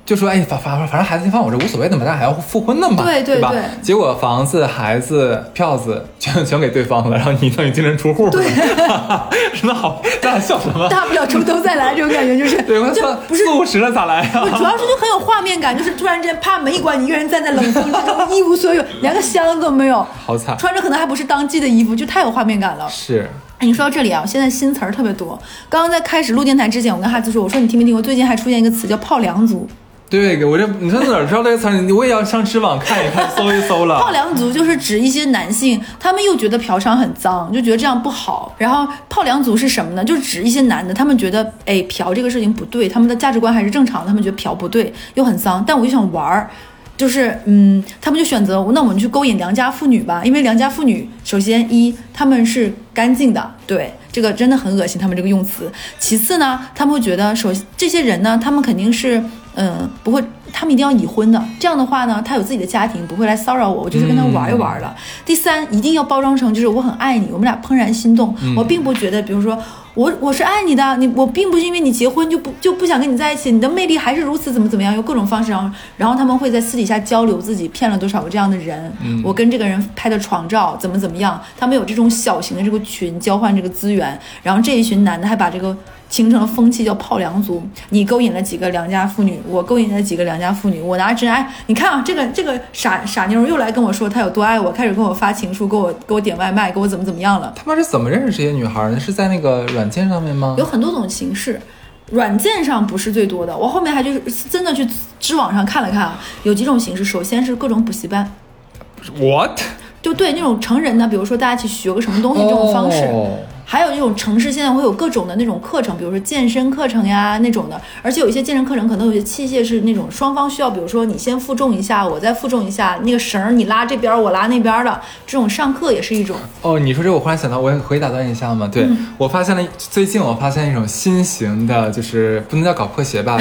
[0.03, 3.61] 就说哎，反反反正孩子先放我这无所谓的嘛，咱还要复婚呢嘛，吧对对对？
[3.81, 10.89] 结果房子、孩子、票子全全给对方了，然后你等于净身出户了，真的好， 咱俩笑什么？
[10.89, 14.43] 大不了从头再来，这种感觉就是对，我就不是四五十了咋来啊？
[14.57, 22.89] 主要是就很有画面感，就是突然之间啪门一关，你一个人站在冷风之中，一无所有，连个箱子都没有，好惨，穿着可能还不是当季的衣服，就太有画面感了。
[22.89, 23.29] 是
[23.59, 25.39] 哎你说到这里啊，现在新词儿特别多。
[25.69, 28.01] 刚刚在开始录电台之前，我跟哈子说，我说你听没听过？
[28.01, 29.69] 最近还出现一个词叫“泡凉族”。
[30.11, 31.79] 对，我这你说哪儿知道这个词儿？
[31.79, 33.97] 你我也要上知网看一看，搜一搜了。
[34.03, 38.53] 泡凉族就是指一些男性，他们又觉得嫖娼很脏，就觉得这样不好。
[38.59, 40.03] 然后泡凉族是什么呢？
[40.03, 46.49] 就是指一些男的，他们觉得哎嫖这个事情不对，他们的价值观还是正常的，他们觉得嫖不对又很脏，但我就想玩儿。
[46.97, 55.71] 就是嗯，他们就选择那我们去勾引良家妇女吧，因为良家妇女首先一他们是干净的，对这个真的很恶心，他们这个用词。
[55.97, 59.23] 其次呢，他们会觉得首这些人呢，他们肯定是
[59.55, 60.23] 嗯不会，
[60.53, 64.95] 他们一定要已婚的，这样的话呢，他有自己的家庭，不会来骚扰我，我就是跟他玩一玩了。
[65.25, 69.57] 第三，一定要包装成就是我很爱你，我们俩怦然心动，我并不觉得，比如说。
[69.93, 78.89] 我我是爱你的，你我并不是因为你结婚就不就不想跟你在一起，你的魅力还是如此，怎么怎么样，用各种方式，然后然后他们会在私底下交流自己骗了多少个这样的人，
[79.21, 85.75] 我跟这个人拍的床照怎么怎么样，他们有这种小型的这个群交换这个资源，然后这一群男的还把这个。
[86.11, 87.63] 形成了风气，叫泡良族。
[87.89, 91.49] 你勾引了几个良家妇女，我勾引了几个良家妇女，我拿真爱。
[91.67, 97.53] 你看啊，这个这个傻傻妞又来跟我说她有多爱我，开始跟我发情书，给我给我点外卖，给我怎么怎么样了。
[97.55, 98.99] 他们是怎么认识这些女孩呢？
[98.99, 100.55] 是在那个软件上面吗？
[100.59, 101.59] 有很多种形式，
[102.11, 103.57] 软件上不是最多的。
[103.57, 104.85] 我后面还就是真的去
[105.17, 107.05] 知网上看了看啊，有几种形式。
[107.05, 108.29] 首先是各种补习班
[109.17, 109.57] ，what？
[110.01, 113.07] 就对那种成人的，比如说大家一起学个什么东西这种方式。
[113.71, 126.35] 还有这种城市现在会有各种的那种课程，比如说健身课程呀那种的，而且有一些健身课程可能有些器械是那种双方需要，比如说你先负重一下，我再负重一下，那个绳你拉这边，我拉那边的，这种上课也是一种。
[126.61, 128.69] 哦，你说这我忽然想到，我可以打断一下吗？
[128.69, 128.85] 对
[129.17, 133.39] 我发现了，最近我发现一种新型的，就是不能叫搞破鞋吧，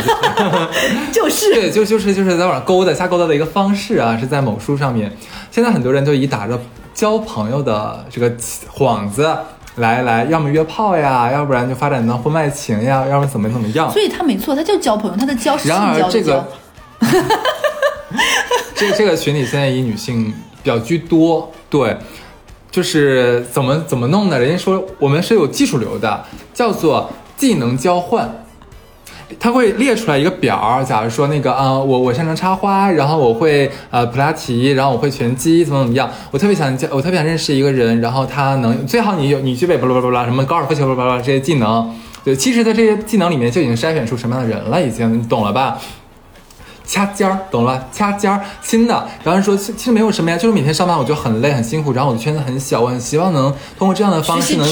[1.10, 5.10] 就 是对，就就是就是在网上勾搭瞎勾搭的一个方式啊，是在某书上面，
[5.50, 6.56] 现在很多人就以打着
[6.94, 8.30] 交朋友的这个
[8.72, 9.28] 幌子。
[9.76, 13.90] 来来，要么约炮呀，要不然就发展到婚外情呀，要不然怎么怎么样？
[13.90, 16.46] 所以他没错，他就交朋友，他的交是然而这个，
[18.74, 21.96] 这这个群体现在以女性比较居多，对，
[22.70, 24.38] 就是怎么怎么弄呢？
[24.38, 28.28] 人家说我们是有技术流的，叫做技能交换。
[29.38, 36.10] 他会列出来一个表儿，假如说那个啊，我我擅长插花，然后我会呃普拉提，然后我会拳击，怎么怎么样？
[36.30, 45.78] 我特别想我特别想认识一个人，然后他能最好你有你具备巴拉巴拉巴拉什么高尔夫球巴拉巴拉这些技能，对，其实，在这些技能里面就已经筛选出什么样的人了，已经你懂了吧？
[46.84, 47.86] 掐尖儿，懂了？
[47.92, 49.06] 掐尖儿，新的。
[49.22, 53.44] 然后说其实没有什么呀，就是每天上班我就很累很辛苦，然后我的圈子很小，我很希望能
[53.78, 54.68] 通过这样的方式能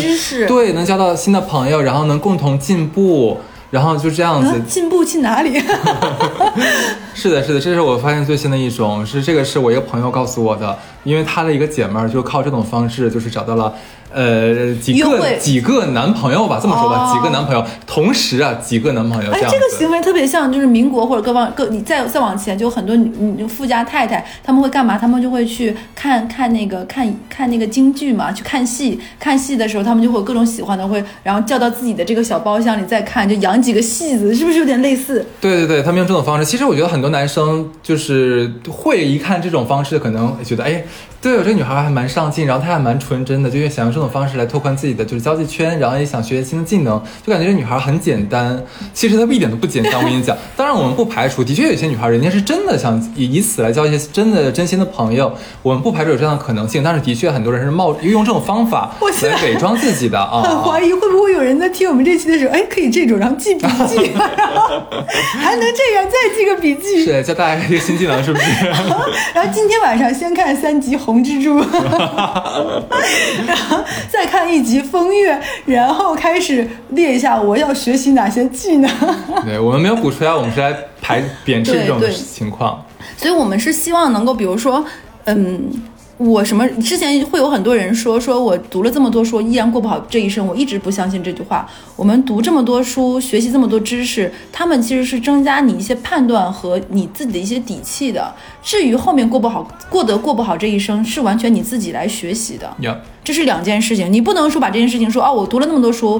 [0.48, 3.38] 对能交到新的朋友，然后能共同进步。
[3.70, 5.58] 然后就这样子进步去哪里？
[7.14, 13.74] 是的，是的，这是我发现最新的一种，是这个是我一个朋友告诉我的，因为他的一个姐妹儿就靠这种方式，就是找到了。
[14.12, 19.30] 呃，几个几个男朋友吧，这么说吧，几个男朋友，同时啊，几个男朋友。
[19.30, 24.96] 哎，这个行为特别像，就是民国或者各方各，你再再往前，就很多女富家太太，他们会干嘛？
[24.96, 28.98] 他们就会去看看那个看看那个京剧嘛，去看戏。
[29.18, 35.24] 看戏的时候，他们就会有各种喜欢的，会然后叫到自己的这个小包厢里再看，就养几个戏子，是不是有点类似？
[35.40, 36.44] 对对对，他们用这种方式。
[36.44, 40.82] 其实我觉得很多男生就是会一看这种方式，可能觉得哎。
[41.20, 48.62] 对，我这个女孩还蛮上进，然后她还蛮纯真的，就想用这种方式来拓宽自己的就是交际圈，然后也想学新的技能，就感觉这女孩很简单。
[48.92, 50.36] 其实她一点都不简单，我跟你讲。
[50.57, 55.32] 当然，我们不排除，的确有些女孩人家是真的想以以此来交一些真的真心的朋友，
[55.62, 56.82] 我们不排除有这样的可能性。
[56.82, 60.42] 但是，的确很多人是冒用这种方法来伪装自己的啊。
[60.42, 64.68] 很怀疑会不会有人在听我们这期的时候，哎，可以这种，然后记笔记， 然后
[65.38, 68.66] 还能这样再记个笔记，是教大家一个新技能，是不是？
[69.32, 70.99] 然后今天晚上先看三集。
[70.99, 71.57] 红蜘蛛，
[73.46, 73.78] 然后
[74.11, 78.91] 再看一集风月，然后开始列一下我要学习哪些技能。
[79.45, 82.84] 对我们没有鼓吹啊，我们是来排贬斥这种情况。
[83.16, 84.84] 所以我们是希望能够，比如说，
[85.24, 85.70] 嗯。
[86.20, 91.64] 我什么之前会有很多人说说我读了这么多书依然过不好这一生，我一直不相信这句话。
[91.95, 98.34] 我们读这么多书，学习这么多知识，他们其实是增加你一些判断和你自己的一些底气的。
[98.61, 102.68] 至于后面过不好，过得过不好这一生，是完全你自己来学习的。
[103.28, 106.18] 这是两件事情，你不能说把这件事情说哦，我读了那么多书，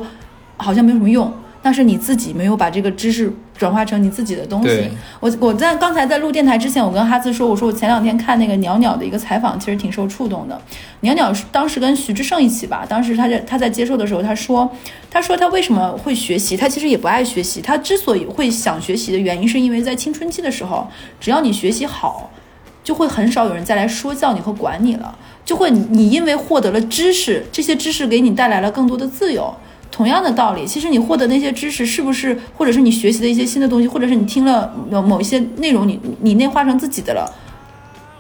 [0.59, 1.33] 好像没有什么用。
[1.63, 4.91] 但是你自己没有把这个知识转化成你自己的东西。
[5.19, 10.61] 我我在刚才在录电台之前，我跟哈兹说，我说我前两天看那个袅袅的一个采访，其实挺受触动的。
[11.01, 14.71] 袅袅当时跟徐志胜一起吧，当时他在他在接受的时候，他说，
[15.11, 16.59] 他说他为什么会学习？
[16.59, 17.63] 他其实也不爱学习。
[17.63, 20.87] 他之所以会想学习的原因，是因为在青春期的时候，
[21.19, 22.31] 只要你学习好，
[22.85, 25.19] 就会很少有人再来说教你和管你了，
[25.49, 29.51] 就会你因为获得了知识，这些知识给你带来了更多的自由。
[29.91, 37.27] 同样的道理，其实你获得那些知识，是不是，或者是你学习的一些新的东西，或者是你听了某某一些内容，你你内化成自己的了，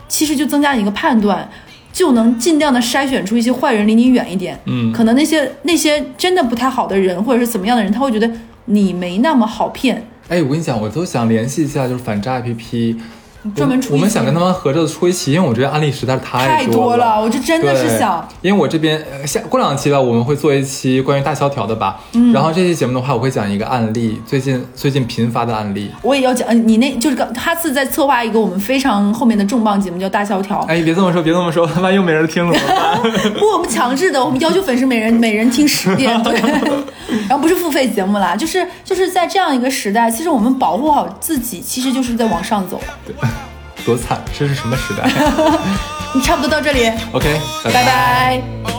[0.08, 1.46] 其实就增加你一个判断，
[1.92, 4.58] 就能尽量的筛选出一些坏人离你远一点。
[4.64, 8.30] 嗯，可能那些那些真的不太好的人，或者是怎么样的人，他会觉得
[8.64, 10.08] 你没那么好骗。
[10.28, 12.96] 哎，我跟你讲，我都想联系一下，就是反诈 APP。
[13.54, 13.92] 专门出。
[13.92, 17.20] 我们想跟他们合作出一期，因为我觉得案例实在是太太多了。
[17.20, 22.00] 我就真的是想，因为我这边呃下过两期吧，我们会做一期关于大萧条的吧。
[22.12, 25.90] 嗯然后这期节目的话，我会讲一个案例，最近最近频发的案例。
[26.02, 30.58] 我也要讲，呃你那就是刚哈次在策划一个我们非常后面的重磅节目，叫大萧条。
[30.68, 33.00] 哎，别这么说，别这么说，万一又没人听怎么办？
[33.34, 36.38] 不，我们强制的，我们要求粉丝每人每人听十遍，对。
[37.26, 42.78] 然后不是付费节目啦，就是就是在这样一个时代，其实我们保护好自己，其实就是在往上走。
[43.88, 45.08] 多惨，这是什么时代？
[46.12, 48.77] 你差不多到这里，？OK，拜拜